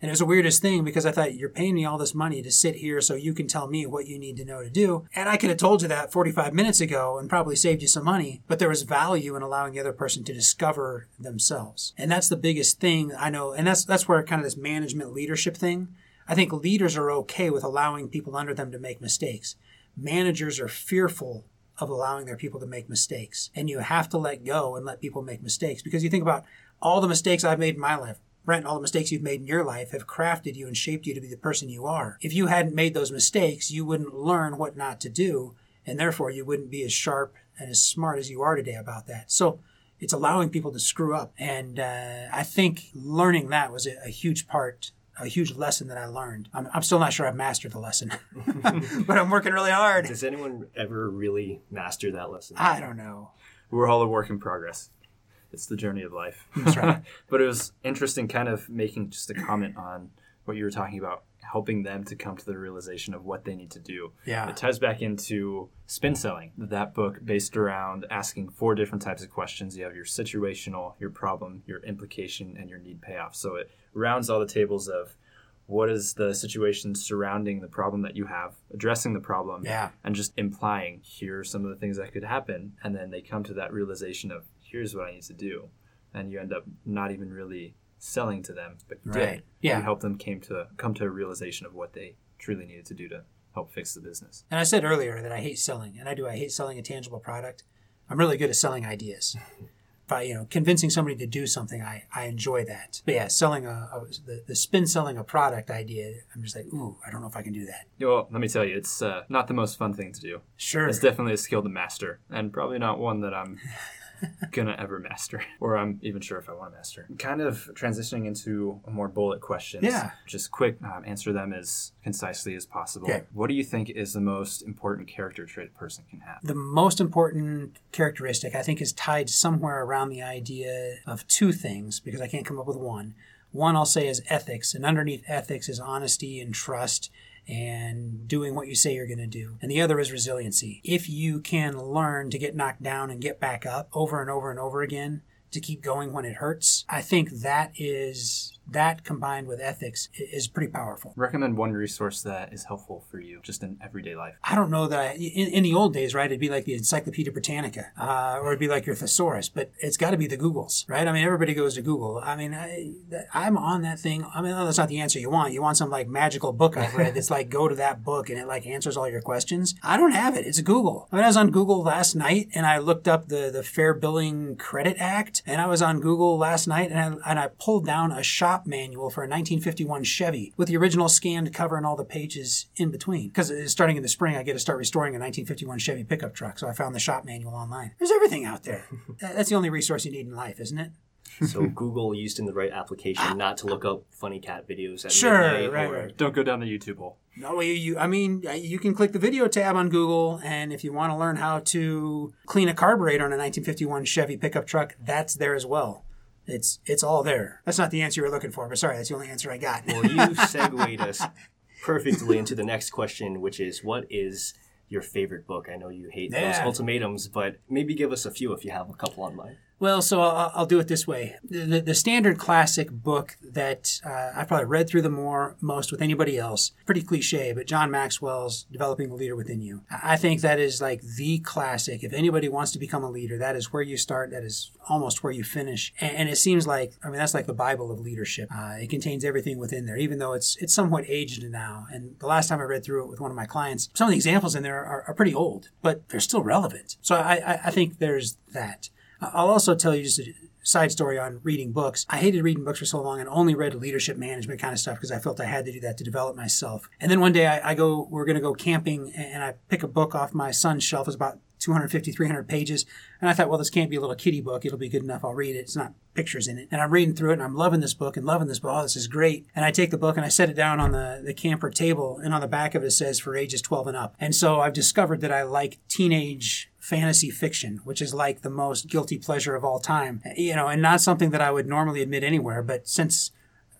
And 0.00 0.08
it 0.08 0.12
was 0.12 0.20
the 0.20 0.26
weirdest 0.26 0.60
thing 0.62 0.82
because 0.82 1.06
I 1.06 1.12
thought 1.12 1.34
you're 1.34 1.48
paying 1.48 1.76
me 1.76 1.84
all 1.84 1.98
this 1.98 2.14
money 2.14 2.42
to 2.42 2.50
sit 2.50 2.76
here 2.76 3.00
so 3.00 3.14
you 3.14 3.32
can 3.32 3.46
tell 3.46 3.68
me 3.68 3.86
what 3.86 4.06
you 4.06 4.18
need 4.18 4.36
to 4.36 4.44
know 4.44 4.62
to 4.62 4.70
do. 4.70 5.06
And 5.14 5.28
I 5.28 5.36
could 5.36 5.50
have 5.50 5.58
told 5.58 5.82
you 5.82 5.88
that 5.88 6.12
45 6.12 6.52
minutes 6.52 6.80
ago 6.80 7.18
and 7.18 7.28
probably 7.28 7.54
saved 7.54 7.82
you 7.82 7.88
some 7.88 8.04
money, 8.04 8.42
but 8.48 8.58
there 8.58 8.68
was 8.68 8.82
value 8.82 9.36
in 9.36 9.42
allowing 9.42 9.72
the 9.72 9.80
other 9.80 9.92
person 9.92 10.24
to 10.24 10.32
discover 10.32 11.06
themselves. 11.20 11.94
And 11.96 12.10
that's 12.10 12.28
the 12.28 12.36
biggest 12.36 12.80
thing 12.80 13.12
I 13.16 13.30
know. 13.30 13.52
And 13.52 13.66
that's, 13.66 13.84
that's 13.84 14.08
where 14.08 14.20
kind 14.24 14.40
of 14.40 14.44
this 14.44 14.56
management 14.56 15.12
leadership 15.12 15.56
thing. 15.56 15.94
I 16.26 16.34
think 16.34 16.52
leaders 16.52 16.96
are 16.96 17.10
okay 17.10 17.50
with 17.50 17.62
allowing 17.62 18.08
people 18.08 18.36
under 18.36 18.54
them 18.54 18.72
to 18.72 18.80
make 18.80 19.00
mistakes. 19.00 19.54
Managers 19.96 20.58
are 20.58 20.68
fearful 20.68 21.44
of 21.82 21.90
allowing 21.90 22.26
their 22.26 22.36
people 22.36 22.60
to 22.60 22.66
make 22.66 22.88
mistakes. 22.88 23.50
And 23.54 23.68
you 23.68 23.80
have 23.80 24.08
to 24.10 24.18
let 24.18 24.44
go 24.44 24.76
and 24.76 24.86
let 24.86 25.00
people 25.00 25.22
make 25.22 25.42
mistakes 25.42 25.82
because 25.82 26.02
you 26.02 26.10
think 26.10 26.22
about 26.22 26.44
all 26.80 27.00
the 27.00 27.08
mistakes 27.08 27.44
I've 27.44 27.58
made 27.58 27.74
in 27.74 27.80
my 27.80 27.96
life. 27.96 28.18
Brent, 28.44 28.66
all 28.66 28.74
the 28.74 28.82
mistakes 28.82 29.12
you've 29.12 29.22
made 29.22 29.40
in 29.40 29.46
your 29.46 29.64
life 29.64 29.92
have 29.92 30.06
crafted 30.06 30.56
you 30.56 30.66
and 30.66 30.76
shaped 30.76 31.06
you 31.06 31.14
to 31.14 31.20
be 31.20 31.28
the 31.28 31.36
person 31.36 31.68
you 31.68 31.86
are. 31.86 32.18
If 32.20 32.32
you 32.32 32.46
hadn't 32.46 32.74
made 32.74 32.94
those 32.94 33.12
mistakes, 33.12 33.70
you 33.70 33.84
wouldn't 33.84 34.14
learn 34.14 34.58
what 34.58 34.76
not 34.76 35.00
to 35.02 35.08
do, 35.08 35.54
and 35.86 35.98
therefore 35.98 36.30
you 36.30 36.44
wouldn't 36.44 36.70
be 36.70 36.82
as 36.82 36.92
sharp 36.92 37.34
and 37.58 37.70
as 37.70 37.84
smart 37.84 38.18
as 38.18 38.30
you 38.30 38.42
are 38.42 38.56
today 38.56 38.74
about 38.74 39.06
that. 39.06 39.30
So 39.30 39.60
it's 40.00 40.12
allowing 40.12 40.50
people 40.50 40.72
to 40.72 40.80
screw 40.80 41.14
up. 41.14 41.32
And 41.38 41.78
uh, 41.78 42.26
I 42.32 42.42
think 42.42 42.86
learning 42.94 43.50
that 43.50 43.70
was 43.70 43.86
a, 43.86 43.96
a 44.04 44.08
huge 44.08 44.48
part 44.48 44.90
a 45.22 45.28
huge 45.28 45.54
lesson 45.54 45.88
that 45.88 45.98
I 45.98 46.06
learned. 46.06 46.48
I'm, 46.52 46.68
I'm 46.72 46.82
still 46.82 46.98
not 46.98 47.12
sure 47.12 47.26
I've 47.26 47.36
mastered 47.36 47.72
the 47.72 47.78
lesson, 47.78 48.12
but 49.06 49.18
I'm 49.18 49.30
working 49.30 49.52
really 49.52 49.70
hard. 49.70 50.06
Does 50.06 50.24
anyone 50.24 50.66
ever 50.76 51.10
really 51.10 51.62
master 51.70 52.12
that 52.12 52.30
lesson? 52.30 52.56
I 52.58 52.80
don't 52.80 52.96
know. 52.96 53.30
We're 53.70 53.88
all 53.88 54.02
a 54.02 54.06
work 54.06 54.30
in 54.30 54.38
progress. 54.38 54.90
It's 55.52 55.66
the 55.66 55.76
journey 55.76 56.02
of 56.02 56.12
life. 56.12 56.48
That's 56.56 56.76
right. 56.76 57.02
but 57.28 57.40
it 57.40 57.46
was 57.46 57.72
interesting, 57.84 58.26
kind 58.28 58.48
of 58.48 58.68
making 58.68 59.10
just 59.10 59.30
a 59.30 59.34
comment 59.34 59.76
on 59.76 60.10
what 60.44 60.56
you 60.56 60.64
were 60.64 60.70
talking 60.70 60.98
about, 60.98 61.24
helping 61.42 61.82
them 61.82 62.04
to 62.04 62.16
come 62.16 62.36
to 62.36 62.44
the 62.46 62.56
realization 62.56 63.14
of 63.14 63.24
what 63.24 63.44
they 63.44 63.54
need 63.54 63.70
to 63.72 63.80
do. 63.80 64.12
Yeah. 64.24 64.48
It 64.48 64.56
ties 64.56 64.78
back 64.78 65.02
into 65.02 65.68
spin 65.86 66.14
selling. 66.14 66.52
That 66.56 66.94
book 66.94 67.18
based 67.24 67.56
around 67.56 68.06
asking 68.10 68.50
four 68.50 68.74
different 68.74 69.02
types 69.02 69.22
of 69.22 69.30
questions. 69.30 69.76
You 69.76 69.84
have 69.84 69.94
your 69.94 70.04
situational, 70.04 70.94
your 71.00 71.10
problem, 71.10 71.62
your 71.66 71.80
implication, 71.84 72.56
and 72.58 72.70
your 72.70 72.78
need 72.78 73.02
payoff. 73.02 73.34
So 73.36 73.56
it 73.56 73.70
rounds 73.92 74.30
all 74.30 74.40
the 74.40 74.46
tables 74.46 74.88
of 74.88 75.16
what 75.66 75.88
is 75.90 76.14
the 76.14 76.34
situation 76.34 76.94
surrounding 76.94 77.60
the 77.60 77.68
problem 77.68 78.02
that 78.02 78.16
you 78.16 78.26
have, 78.26 78.54
addressing 78.72 79.14
the 79.14 79.20
problem, 79.20 79.64
Yeah. 79.64 79.90
and 80.04 80.14
just 80.14 80.32
implying 80.36 81.00
here 81.02 81.40
are 81.40 81.44
some 81.44 81.64
of 81.64 81.70
the 81.70 81.76
things 81.76 81.96
that 81.96 82.12
could 82.12 82.24
happen, 82.24 82.72
and 82.82 82.94
then 82.94 83.10
they 83.10 83.22
come 83.22 83.42
to 83.44 83.54
that 83.54 83.72
realization 83.72 84.30
of 84.32 84.44
here's 84.60 84.94
what 84.94 85.08
I 85.08 85.12
need 85.12 85.22
to 85.24 85.32
do, 85.34 85.68
and 86.12 86.30
you 86.32 86.40
end 86.40 86.52
up 86.52 86.64
not 86.84 87.10
even 87.12 87.32
really 87.32 87.74
selling 88.04 88.42
to 88.42 88.52
them, 88.52 88.78
but 88.88 88.98
you 89.04 89.12
Right. 89.12 89.30
did. 89.36 89.42
Yeah. 89.60 89.76
you 89.78 89.84
help 89.84 90.00
them 90.00 90.18
came 90.18 90.40
to 90.42 90.66
come 90.76 90.92
to 90.94 91.04
a 91.04 91.08
realization 91.08 91.66
of 91.66 91.72
what 91.74 91.92
they 91.92 92.16
truly 92.36 92.66
needed 92.66 92.84
to 92.86 92.94
do 92.94 93.08
to 93.08 93.22
help 93.54 93.72
fix 93.72 93.94
the 93.94 94.00
business. 94.00 94.44
And 94.50 94.58
I 94.58 94.64
said 94.64 94.82
earlier 94.84 95.22
that 95.22 95.30
I 95.30 95.38
hate 95.40 95.58
selling, 95.58 95.98
and 96.00 96.08
I 96.08 96.14
do. 96.14 96.26
I 96.26 96.36
hate 96.36 96.50
selling 96.50 96.78
a 96.78 96.82
tangible 96.82 97.20
product. 97.20 97.62
I'm 98.10 98.18
really 98.18 98.36
good 98.36 98.50
at 98.50 98.56
selling 98.56 98.84
ideas. 98.84 99.36
By 100.08 100.22
you 100.22 100.34
know 100.34 100.46
convincing 100.50 100.90
somebody 100.90 101.16
to 101.16 101.26
do 101.26 101.46
something, 101.46 101.80
I, 101.80 102.04
I 102.14 102.24
enjoy 102.24 102.64
that. 102.64 103.00
But 103.04 103.14
yeah, 103.14 103.28
selling 103.28 103.66
a, 103.66 103.88
a 103.94 104.04
the, 104.26 104.42
the 104.48 104.56
spin 104.56 104.86
selling 104.86 105.16
a 105.16 105.22
product 105.24 105.70
idea, 105.70 106.14
I'm 106.34 106.42
just 106.42 106.56
like, 106.56 106.66
ooh, 106.66 106.98
I 107.06 107.10
don't 107.10 107.20
know 107.22 107.28
if 107.28 107.36
I 107.36 107.42
can 107.42 107.52
do 107.52 107.64
that. 107.66 107.86
Well, 108.00 108.28
let 108.32 108.40
me 108.40 108.48
tell 108.48 108.64
you, 108.64 108.76
it's 108.76 109.00
uh, 109.00 109.22
not 109.28 109.46
the 109.46 109.54
most 109.54 109.78
fun 109.78 109.94
thing 109.94 110.12
to 110.12 110.20
do. 110.20 110.40
Sure. 110.56 110.88
It's 110.88 110.98
definitely 110.98 111.34
a 111.34 111.38
skill 111.38 111.62
to 111.62 111.68
master, 111.68 112.18
and 112.28 112.52
probably 112.52 112.78
not 112.80 112.98
one 112.98 113.20
that 113.20 113.32
I'm 113.32 113.58
gonna 114.50 114.76
ever 114.78 114.98
master, 114.98 115.42
or 115.60 115.76
I'm 115.76 115.98
even 116.02 116.20
sure 116.20 116.38
if 116.38 116.48
I 116.48 116.52
want 116.52 116.72
to 116.72 116.76
master. 116.76 117.06
Kind 117.18 117.40
of 117.40 117.70
transitioning 117.74 118.26
into 118.26 118.80
more 118.90 119.08
bullet 119.08 119.40
questions. 119.40 119.84
Yeah. 119.84 120.10
Just 120.26 120.50
quick, 120.50 120.76
um, 120.82 121.02
answer 121.06 121.32
them 121.32 121.52
as 121.52 121.92
concisely 122.02 122.54
as 122.54 122.66
possible. 122.66 123.08
Okay. 123.08 123.24
What 123.32 123.48
do 123.48 123.54
you 123.54 123.64
think 123.64 123.90
is 123.90 124.12
the 124.12 124.20
most 124.20 124.62
important 124.62 125.08
character 125.08 125.46
trait 125.46 125.70
a 125.74 125.78
person 125.78 126.04
can 126.10 126.20
have? 126.20 126.38
The 126.42 126.54
most 126.54 127.00
important 127.00 127.78
characteristic, 127.92 128.54
I 128.54 128.62
think, 128.62 128.80
is 128.80 128.92
tied 128.92 129.30
somewhere 129.30 129.82
around 129.82 130.10
the 130.10 130.22
idea 130.22 130.96
of 131.06 131.26
two 131.26 131.52
things, 131.52 132.00
because 132.00 132.20
I 132.20 132.28
can't 132.28 132.46
come 132.46 132.58
up 132.58 132.66
with 132.66 132.76
one. 132.76 133.14
One 133.50 133.76
I'll 133.76 133.84
say 133.84 134.08
is 134.08 134.22
ethics, 134.28 134.74
and 134.74 134.84
underneath 134.84 135.24
ethics 135.28 135.68
is 135.68 135.78
honesty 135.78 136.40
and 136.40 136.54
trust 136.54 137.10
and 137.48 138.26
doing 138.28 138.54
what 138.54 138.68
you 138.68 138.74
say 138.74 138.94
you're 138.94 139.06
going 139.06 139.18
to 139.18 139.26
do. 139.26 139.58
And 139.60 139.70
the 139.70 139.80
other 139.80 139.98
is 139.98 140.12
resiliency. 140.12 140.80
If 140.84 141.08
you 141.08 141.40
can 141.40 141.78
learn 141.78 142.30
to 142.30 142.38
get 142.38 142.56
knocked 142.56 142.82
down 142.82 143.10
and 143.10 143.20
get 143.20 143.40
back 143.40 143.66
up 143.66 143.88
over 143.92 144.20
and 144.20 144.30
over 144.30 144.50
and 144.50 144.60
over 144.60 144.82
again, 144.82 145.22
to 145.52 145.60
keep 145.60 145.82
going 145.82 146.12
when 146.12 146.24
it 146.24 146.36
hurts, 146.36 146.84
I 146.88 147.00
think 147.00 147.30
that 147.30 147.72
is 147.76 148.58
that 148.70 149.04
combined 149.04 149.48
with 149.48 149.60
ethics 149.60 150.08
is 150.14 150.46
pretty 150.48 150.70
powerful. 150.70 151.12
Recommend 151.16 151.56
one 151.56 151.72
resource 151.72 152.22
that 152.22 152.52
is 152.52 152.64
helpful 152.64 153.04
for 153.10 153.20
you 153.20 153.40
just 153.42 153.62
in 153.62 153.76
everyday 153.82 154.14
life. 154.14 154.34
I 154.44 154.54
don't 154.54 154.70
know 154.70 154.86
that 154.86 154.98
I, 154.98 155.12
in, 155.14 155.48
in 155.48 155.62
the 155.62 155.74
old 155.74 155.92
days, 155.92 156.14
right? 156.14 156.26
It'd 156.26 156.40
be 156.40 156.48
like 156.48 156.64
the 156.64 156.74
Encyclopedia 156.74 157.32
Britannica, 157.32 157.90
uh, 157.98 158.38
or 158.40 158.48
it'd 158.48 158.60
be 158.60 158.68
like 158.68 158.86
your 158.86 158.94
thesaurus, 158.94 159.48
but 159.48 159.72
it's 159.78 159.96
got 159.96 160.12
to 160.12 160.16
be 160.16 160.26
the 160.26 160.38
Googles, 160.38 160.88
right? 160.88 161.06
I 161.06 161.12
mean, 161.12 161.24
everybody 161.24 161.54
goes 161.54 161.74
to 161.74 161.82
Google. 161.82 162.20
I 162.22 162.36
mean, 162.36 162.54
I, 162.54 162.92
I'm 163.34 163.56
on 163.56 163.82
that 163.82 163.98
thing. 163.98 164.24
I 164.34 164.40
mean, 164.40 164.52
that's 164.52 164.78
not 164.78 164.88
the 164.88 165.00
answer 165.00 165.18
you 165.18 165.30
want. 165.30 165.52
You 165.52 165.60
want 165.60 165.76
some 165.76 165.90
like 165.90 166.08
magical 166.08 166.52
book 166.52 166.76
I've 166.76 166.94
read 166.94 167.14
that's 167.14 167.30
like 167.30 167.50
go 167.50 167.68
to 167.68 167.74
that 167.74 168.04
book 168.04 168.30
and 168.30 168.38
it 168.38 168.46
like 168.46 168.66
answers 168.66 168.96
all 168.96 169.08
your 169.08 169.20
questions. 169.20 169.74
I 169.82 169.96
don't 169.96 170.12
have 170.12 170.36
it. 170.36 170.46
It's 170.46 170.60
Google. 170.60 171.08
I 171.10 171.16
mean, 171.16 171.24
I 171.24 171.28
was 171.28 171.36
on 171.36 171.50
Google 171.50 171.82
last 171.82 172.14
night 172.14 172.48
and 172.54 172.64
I 172.64 172.78
looked 172.78 173.08
up 173.08 173.28
the 173.28 173.50
the 173.52 173.62
Fair 173.62 173.92
Billing 173.92 174.56
Credit 174.56 174.96
Act, 174.98 175.41
and 175.46 175.60
I 175.60 175.66
was 175.66 175.82
on 175.82 176.00
Google 176.00 176.38
last 176.38 176.66
night 176.66 176.90
and 176.90 177.20
I, 177.24 177.30
and 177.30 177.38
I 177.38 177.48
pulled 177.58 177.86
down 177.86 178.12
a 178.12 178.22
shop 178.22 178.66
manual 178.66 179.10
for 179.10 179.22
a 179.22 179.28
1951 179.28 180.04
Chevy 180.04 180.52
with 180.56 180.68
the 180.68 180.76
original 180.76 181.08
scanned 181.08 181.52
cover 181.52 181.76
and 181.76 181.86
all 181.86 181.96
the 181.96 182.04
pages 182.04 182.66
in 182.76 182.90
between. 182.90 183.28
Because 183.28 183.52
starting 183.70 183.96
in 183.96 184.02
the 184.02 184.08
spring, 184.08 184.36
I 184.36 184.42
get 184.42 184.54
to 184.54 184.58
start 184.58 184.78
restoring 184.78 185.14
a 185.14 185.18
1951 185.18 185.78
Chevy 185.78 186.04
pickup 186.04 186.34
truck, 186.34 186.58
so 186.58 186.68
I 186.68 186.72
found 186.72 186.94
the 186.94 187.00
shop 187.00 187.24
manual 187.24 187.54
online. 187.54 187.92
There's 187.98 188.10
everything 188.10 188.44
out 188.44 188.64
there. 188.64 188.84
That's 189.20 189.48
the 189.48 189.56
only 189.56 189.70
resource 189.70 190.04
you 190.04 190.12
need 190.12 190.26
in 190.26 190.34
life, 190.34 190.60
isn't 190.60 190.78
it? 190.78 190.92
So 191.46 191.66
Google 191.74 192.14
used 192.14 192.38
in 192.38 192.46
the 192.46 192.52
right 192.52 192.70
application, 192.70 193.24
ah. 193.26 193.34
not 193.34 193.56
to 193.58 193.66
look 193.66 193.84
up 193.84 194.02
funny 194.10 194.40
cat 194.40 194.68
videos 194.68 195.04
at 195.04 195.12
Sure, 195.12 195.52
midnight 195.52 195.72
right, 195.72 195.88
or 195.88 195.92
right. 195.92 196.16
Don't 196.16 196.34
go 196.34 196.42
down 196.42 196.60
the 196.60 196.66
YouTube 196.66 196.98
hole. 196.98 197.18
No, 197.36 197.60
you, 197.60 197.72
you, 197.72 197.98
I 197.98 198.06
mean, 198.06 198.44
you 198.54 198.78
can 198.78 198.94
click 198.94 199.12
the 199.12 199.18
video 199.18 199.48
tab 199.48 199.74
on 199.74 199.88
Google, 199.88 200.40
and 200.44 200.72
if 200.72 200.84
you 200.84 200.92
want 200.92 201.12
to 201.12 201.16
learn 201.16 201.36
how 201.36 201.60
to 201.60 202.32
clean 202.46 202.68
a 202.68 202.74
carburetor 202.74 203.24
on 203.24 203.32
a 203.32 203.36
1951 203.36 204.04
Chevy 204.04 204.36
pickup 204.36 204.66
truck, 204.66 204.96
that's 205.00 205.34
there 205.34 205.54
as 205.54 205.64
well. 205.64 206.04
It's 206.46 206.80
it's 206.84 207.02
all 207.02 207.22
there. 207.22 207.62
That's 207.64 207.78
not 207.78 207.90
the 207.90 208.02
answer 208.02 208.20
you 208.20 208.26
were 208.26 208.32
looking 208.32 208.50
for, 208.50 208.68
but 208.68 208.78
sorry, 208.78 208.96
that's 208.96 209.08
the 209.08 209.14
only 209.14 209.28
answer 209.28 209.50
I 209.50 209.58
got. 209.58 209.86
Well, 209.86 210.04
you 210.04 210.34
segued 210.46 211.00
us 211.00 211.22
perfectly 211.82 212.36
into 212.38 212.54
the 212.54 212.64
next 212.64 212.90
question, 212.90 213.40
which 213.40 213.60
is 213.60 213.82
what 213.84 214.04
is 214.10 214.54
your 214.88 215.02
favorite 215.02 215.46
book? 215.46 215.68
I 215.72 215.76
know 215.76 215.88
you 215.88 216.10
hate 216.12 216.32
those 216.32 216.58
ultimatums, 216.58 217.28
but 217.28 217.56
maybe 217.68 217.94
give 217.94 218.12
us 218.12 218.26
a 218.26 218.30
few 218.30 218.52
if 218.52 218.64
you 218.64 218.72
have 218.72 218.90
a 218.90 218.94
couple 218.94 219.22
on 219.24 219.36
mind. 219.36 219.56
Well, 219.82 220.00
so 220.00 220.20
I'll, 220.20 220.52
I'll 220.54 220.66
do 220.66 220.78
it 220.78 220.86
this 220.86 221.08
way. 221.08 221.34
The, 221.42 221.80
the, 221.80 221.92
standard 221.96 222.38
classic 222.38 222.88
book 222.88 223.36
that 223.42 224.00
uh, 224.06 224.30
I've 224.36 224.46
probably 224.46 224.66
read 224.66 224.88
through 224.88 225.02
the 225.02 225.10
more 225.10 225.56
most 225.60 225.90
with 225.90 226.00
anybody 226.00 226.38
else, 226.38 226.70
pretty 226.86 227.02
cliche, 227.02 227.52
but 227.52 227.66
John 227.66 227.90
Maxwell's 227.90 228.62
Developing 228.70 229.08
the 229.08 229.16
Leader 229.16 229.34
Within 229.34 229.60
You. 229.60 229.82
I 229.90 230.16
think 230.16 230.40
that 230.42 230.60
is 230.60 230.80
like 230.80 231.02
the 231.02 231.40
classic. 231.40 232.04
If 232.04 232.12
anybody 232.12 232.48
wants 232.48 232.70
to 232.72 232.78
become 232.78 233.02
a 233.02 233.10
leader, 233.10 233.36
that 233.38 233.56
is 233.56 233.72
where 233.72 233.82
you 233.82 233.96
start. 233.96 234.30
That 234.30 234.44
is 234.44 234.70
almost 234.88 235.24
where 235.24 235.32
you 235.32 235.42
finish. 235.42 235.92
And, 236.00 236.14
and 236.14 236.28
it 236.28 236.36
seems 236.36 236.64
like, 236.64 236.92
I 237.02 237.08
mean, 237.08 237.18
that's 237.18 237.34
like 237.34 237.46
the 237.46 237.52
Bible 237.52 237.90
of 237.90 237.98
leadership. 237.98 238.50
Uh, 238.56 238.76
it 238.80 238.88
contains 238.88 239.24
everything 239.24 239.58
within 239.58 239.86
there, 239.86 239.96
even 239.96 240.20
though 240.20 240.34
it's 240.34 240.56
it's 240.60 240.72
somewhat 240.72 241.06
aged 241.08 241.42
now. 241.50 241.86
And 241.90 242.14
the 242.20 242.28
last 242.28 242.46
time 242.46 242.60
I 242.60 242.64
read 242.64 242.84
through 242.84 243.02
it 243.02 243.08
with 243.08 243.20
one 243.20 243.32
of 243.32 243.36
my 243.36 243.46
clients, 243.46 243.88
some 243.94 244.06
of 244.06 244.10
the 244.12 244.16
examples 244.16 244.54
in 244.54 244.62
there 244.62 244.84
are, 244.84 245.02
are 245.08 245.14
pretty 245.14 245.34
old, 245.34 245.70
but 245.82 246.08
they're 246.08 246.20
still 246.20 246.44
relevant. 246.44 246.98
So 247.02 247.16
I, 247.16 247.34
I, 247.44 247.60
I 247.64 247.70
think 247.72 247.98
there's 247.98 248.36
that. 248.52 248.88
I'll 249.22 249.50
also 249.50 249.74
tell 249.74 249.94
you 249.94 250.02
just 250.02 250.18
a 250.18 250.34
side 250.64 250.92
story 250.92 251.18
on 251.18 251.40
reading 251.42 251.72
books. 251.72 252.06
I 252.08 252.18
hated 252.18 252.42
reading 252.42 252.64
books 252.64 252.78
for 252.78 252.84
so 252.84 253.00
long 253.00 253.20
and 253.20 253.28
only 253.28 253.54
read 253.54 253.74
leadership 253.74 254.16
management 254.16 254.60
kind 254.60 254.72
of 254.72 254.78
stuff 254.78 254.96
because 254.96 255.12
I 255.12 255.18
felt 255.18 255.40
I 255.40 255.44
had 255.44 255.64
to 255.66 255.72
do 255.72 255.80
that 255.80 255.98
to 255.98 256.04
develop 256.04 256.36
myself. 256.36 256.88
And 257.00 257.10
then 257.10 257.20
one 257.20 257.32
day 257.32 257.46
I, 257.46 257.70
I 257.70 257.74
go, 257.74 258.06
we're 258.10 258.24
going 258.24 258.36
to 258.36 258.42
go 258.42 258.54
camping 258.54 259.12
and 259.14 259.42
I 259.42 259.54
pick 259.68 259.82
a 259.82 259.88
book 259.88 260.14
off 260.14 260.34
my 260.34 260.50
son's 260.50 260.84
shelf. 260.84 261.08
It's 261.08 261.16
about 261.16 261.38
250, 261.58 262.10
300 262.12 262.48
pages. 262.48 262.84
And 263.20 263.30
I 263.30 263.32
thought, 263.32 263.48
well, 263.48 263.58
this 263.58 263.70
can't 263.70 263.90
be 263.90 263.96
a 263.96 264.00
little 264.00 264.16
kiddie 264.16 264.40
book. 264.40 264.64
It'll 264.64 264.78
be 264.78 264.88
good 264.88 265.02
enough. 265.02 265.24
I'll 265.24 265.34
read 265.34 265.54
it. 265.54 265.60
It's 265.60 265.76
not 265.76 265.94
pictures 266.14 266.48
in 266.48 266.58
it. 266.58 266.68
And 266.70 266.80
I'm 266.80 266.90
reading 266.90 267.14
through 267.14 267.30
it 267.30 267.34
and 267.34 267.42
I'm 267.42 267.54
loving 267.54 267.80
this 267.80 267.94
book 267.94 268.16
and 268.16 268.26
loving 268.26 268.48
this 268.48 268.58
book. 268.58 268.72
Oh, 268.74 268.82
this 268.82 268.96
is 268.96 269.06
great. 269.06 269.46
And 269.54 269.64
I 269.64 269.70
take 269.70 269.90
the 269.90 269.98
book 269.98 270.16
and 270.16 270.26
I 270.26 270.28
set 270.28 270.50
it 270.50 270.56
down 270.56 270.80
on 270.80 270.92
the, 270.92 271.22
the 271.24 271.34
camper 271.34 271.70
table. 271.70 272.18
And 272.22 272.34
on 272.34 272.40
the 272.40 272.48
back 272.48 272.74
of 272.74 272.82
it, 272.82 272.86
it 272.86 272.90
says 272.90 273.20
for 273.20 273.36
ages 273.36 273.62
12 273.62 273.88
and 273.88 273.96
up. 273.96 274.16
And 274.18 274.34
so 274.34 274.60
I've 274.60 274.72
discovered 274.72 275.20
that 275.20 275.32
I 275.32 275.42
like 275.44 275.78
teenage 275.88 276.71
fantasy 276.82 277.30
fiction, 277.30 277.78
which 277.84 278.02
is 278.02 278.12
like 278.12 278.42
the 278.42 278.50
most 278.50 278.88
guilty 278.88 279.16
pleasure 279.16 279.54
of 279.54 279.64
all 279.64 279.78
time. 279.78 280.20
You 280.36 280.56
know, 280.56 280.66
and 280.66 280.82
not 280.82 281.00
something 281.00 281.30
that 281.30 281.40
I 281.40 281.52
would 281.52 281.68
normally 281.68 282.02
admit 282.02 282.24
anywhere. 282.24 282.60
But 282.60 282.88
since 282.88 283.30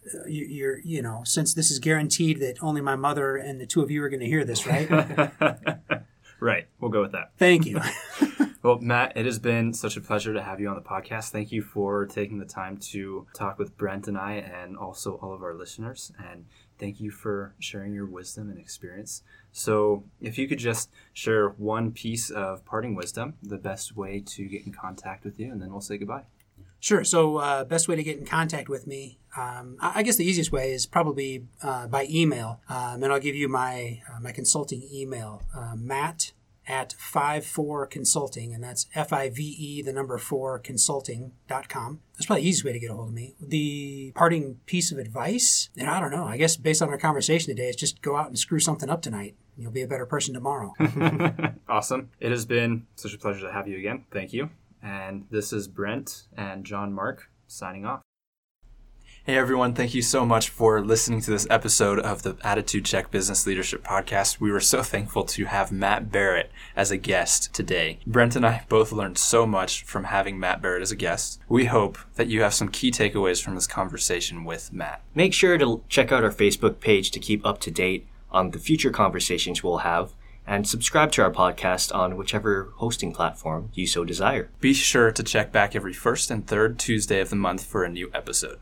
uh, 0.06 0.24
you're, 0.28 0.78
you 0.84 1.02
know, 1.02 1.22
since 1.24 1.52
this 1.52 1.70
is 1.72 1.80
guaranteed 1.80 2.38
that 2.40 2.62
only 2.62 2.80
my 2.80 2.94
mother 2.94 3.36
and 3.36 3.60
the 3.60 3.66
two 3.66 3.82
of 3.82 3.90
you 3.90 4.04
are 4.04 4.08
going 4.08 4.20
to 4.20 4.26
hear 4.26 4.44
this, 4.44 4.68
right? 4.68 4.88
right. 6.40 6.68
We'll 6.80 6.92
go 6.92 7.02
with 7.02 7.12
that. 7.12 7.32
Thank 7.38 7.66
you. 7.66 7.80
well, 8.62 8.78
Matt, 8.78 9.16
it 9.16 9.24
has 9.24 9.40
been 9.40 9.72
such 9.72 9.96
a 9.96 10.00
pleasure 10.00 10.32
to 10.32 10.42
have 10.42 10.60
you 10.60 10.68
on 10.68 10.76
the 10.76 10.82
podcast. 10.82 11.30
Thank 11.30 11.50
you 11.50 11.62
for 11.62 12.06
taking 12.06 12.38
the 12.38 12.44
time 12.44 12.76
to 12.92 13.26
talk 13.34 13.58
with 13.58 13.76
Brent 13.76 14.06
and 14.06 14.16
I 14.16 14.34
and 14.34 14.76
also 14.76 15.14
all 15.14 15.34
of 15.34 15.42
our 15.42 15.54
listeners. 15.54 16.12
And 16.16 16.46
thank 16.78 17.00
you 17.00 17.10
for 17.10 17.54
sharing 17.58 17.92
your 17.92 18.06
wisdom 18.06 18.50
and 18.50 18.58
experience. 18.60 19.24
So, 19.50 20.04
if 20.20 20.38
you 20.38 20.46
could 20.46 20.60
just 20.60 20.90
share 21.12 21.48
one 21.48 21.90
piece 21.90 22.30
of 22.30 22.64
parting 22.64 22.94
wisdom, 22.94 23.34
the 23.42 23.58
best 23.58 23.96
way 23.96 24.22
to 24.26 24.44
get 24.44 24.64
in 24.64 24.72
contact 24.72 25.24
with 25.24 25.40
you, 25.40 25.50
and 25.50 25.60
then 25.60 25.72
we'll 25.72 25.80
say 25.80 25.98
goodbye. 25.98 26.24
Sure. 26.78 27.04
So, 27.04 27.38
uh, 27.38 27.64
best 27.64 27.88
way 27.88 27.96
to 27.96 28.02
get 28.02 28.18
in 28.18 28.24
contact 28.24 28.68
with 28.68 28.86
me, 28.86 29.18
um, 29.36 29.76
I 29.80 30.02
guess 30.02 30.16
the 30.16 30.24
easiest 30.24 30.52
way 30.52 30.72
is 30.72 30.86
probably 30.86 31.46
uh, 31.62 31.88
by 31.88 32.06
email, 32.08 32.60
um, 32.68 33.02
and 33.02 33.12
I'll 33.12 33.20
give 33.20 33.36
you 33.36 33.48
my 33.48 34.02
uh, 34.08 34.20
my 34.20 34.32
consulting 34.32 34.82
email, 34.92 35.42
uh, 35.54 35.74
Matt 35.76 36.32
at 36.68 36.92
five 36.94 37.44
four 37.44 37.86
consulting, 37.86 38.54
and 38.54 38.62
that's 38.62 38.86
F 38.94 39.12
I 39.12 39.30
V 39.30 39.42
E 39.42 39.82
the 39.82 39.92
number 39.92 40.18
four 40.18 40.58
consulting.com. 40.58 42.00
That's 42.14 42.26
probably 42.26 42.42
the 42.42 42.48
easiest 42.48 42.64
way 42.64 42.72
to 42.72 42.78
get 42.78 42.90
a 42.90 42.94
hold 42.94 43.08
of 43.08 43.14
me. 43.14 43.34
The 43.40 44.12
parting 44.14 44.60
piece 44.66 44.92
of 44.92 44.98
advice, 44.98 45.70
and 45.76 45.88
I 45.88 46.00
don't 46.00 46.10
know. 46.10 46.24
I 46.24 46.36
guess 46.36 46.56
based 46.56 46.82
on 46.82 46.88
our 46.88 46.98
conversation 46.98 47.54
today, 47.54 47.68
is 47.68 47.76
just 47.76 48.02
go 48.02 48.16
out 48.16 48.28
and 48.28 48.38
screw 48.38 48.60
something 48.60 48.88
up 48.88 49.02
tonight. 49.02 49.34
You'll 49.56 49.72
be 49.72 49.82
a 49.82 49.88
better 49.88 50.06
person 50.06 50.34
tomorrow. 50.34 50.72
awesome. 51.68 52.10
It 52.20 52.30
has 52.30 52.46
been 52.46 52.86
such 52.96 53.14
a 53.14 53.18
pleasure 53.18 53.46
to 53.46 53.52
have 53.52 53.68
you 53.68 53.78
again. 53.78 54.04
Thank 54.10 54.32
you. 54.32 54.50
And 54.82 55.26
this 55.30 55.52
is 55.52 55.68
Brent 55.68 56.24
and 56.36 56.64
John 56.64 56.92
Mark 56.92 57.30
signing 57.46 57.84
off. 57.84 58.02
Hey 59.24 59.36
everyone, 59.36 59.72
thank 59.72 59.94
you 59.94 60.02
so 60.02 60.26
much 60.26 60.48
for 60.48 60.80
listening 60.80 61.20
to 61.20 61.30
this 61.30 61.46
episode 61.48 62.00
of 62.00 62.24
the 62.24 62.36
Attitude 62.42 62.84
Check 62.84 63.12
Business 63.12 63.46
Leadership 63.46 63.84
Podcast. 63.84 64.40
We 64.40 64.50
were 64.50 64.58
so 64.58 64.82
thankful 64.82 65.22
to 65.26 65.44
have 65.44 65.70
Matt 65.70 66.10
Barrett 66.10 66.50
as 66.74 66.90
a 66.90 66.96
guest 66.96 67.54
today. 67.54 68.00
Brent 68.04 68.34
and 68.34 68.44
I 68.44 68.64
both 68.68 68.90
learned 68.90 69.18
so 69.18 69.46
much 69.46 69.84
from 69.84 70.02
having 70.02 70.40
Matt 70.40 70.60
Barrett 70.60 70.82
as 70.82 70.90
a 70.90 70.96
guest. 70.96 71.38
We 71.48 71.66
hope 71.66 71.98
that 72.16 72.26
you 72.26 72.42
have 72.42 72.52
some 72.52 72.66
key 72.66 72.90
takeaways 72.90 73.40
from 73.40 73.54
this 73.54 73.68
conversation 73.68 74.42
with 74.42 74.72
Matt. 74.72 75.02
Make 75.14 75.34
sure 75.34 75.56
to 75.56 75.84
check 75.88 76.10
out 76.10 76.24
our 76.24 76.32
Facebook 76.32 76.80
page 76.80 77.12
to 77.12 77.20
keep 77.20 77.46
up 77.46 77.60
to 77.60 77.70
date 77.70 78.08
on 78.32 78.50
the 78.50 78.58
future 78.58 78.90
conversations 78.90 79.62
we'll 79.62 79.78
have 79.78 80.14
and 80.48 80.66
subscribe 80.66 81.12
to 81.12 81.22
our 81.22 81.30
podcast 81.30 81.94
on 81.94 82.16
whichever 82.16 82.72
hosting 82.78 83.12
platform 83.12 83.70
you 83.72 83.86
so 83.86 84.04
desire. 84.04 84.50
Be 84.60 84.74
sure 84.74 85.12
to 85.12 85.22
check 85.22 85.52
back 85.52 85.76
every 85.76 85.92
first 85.92 86.28
and 86.28 86.44
third 86.44 86.76
Tuesday 86.76 87.20
of 87.20 87.30
the 87.30 87.36
month 87.36 87.64
for 87.64 87.84
a 87.84 87.88
new 87.88 88.10
episode. 88.12 88.58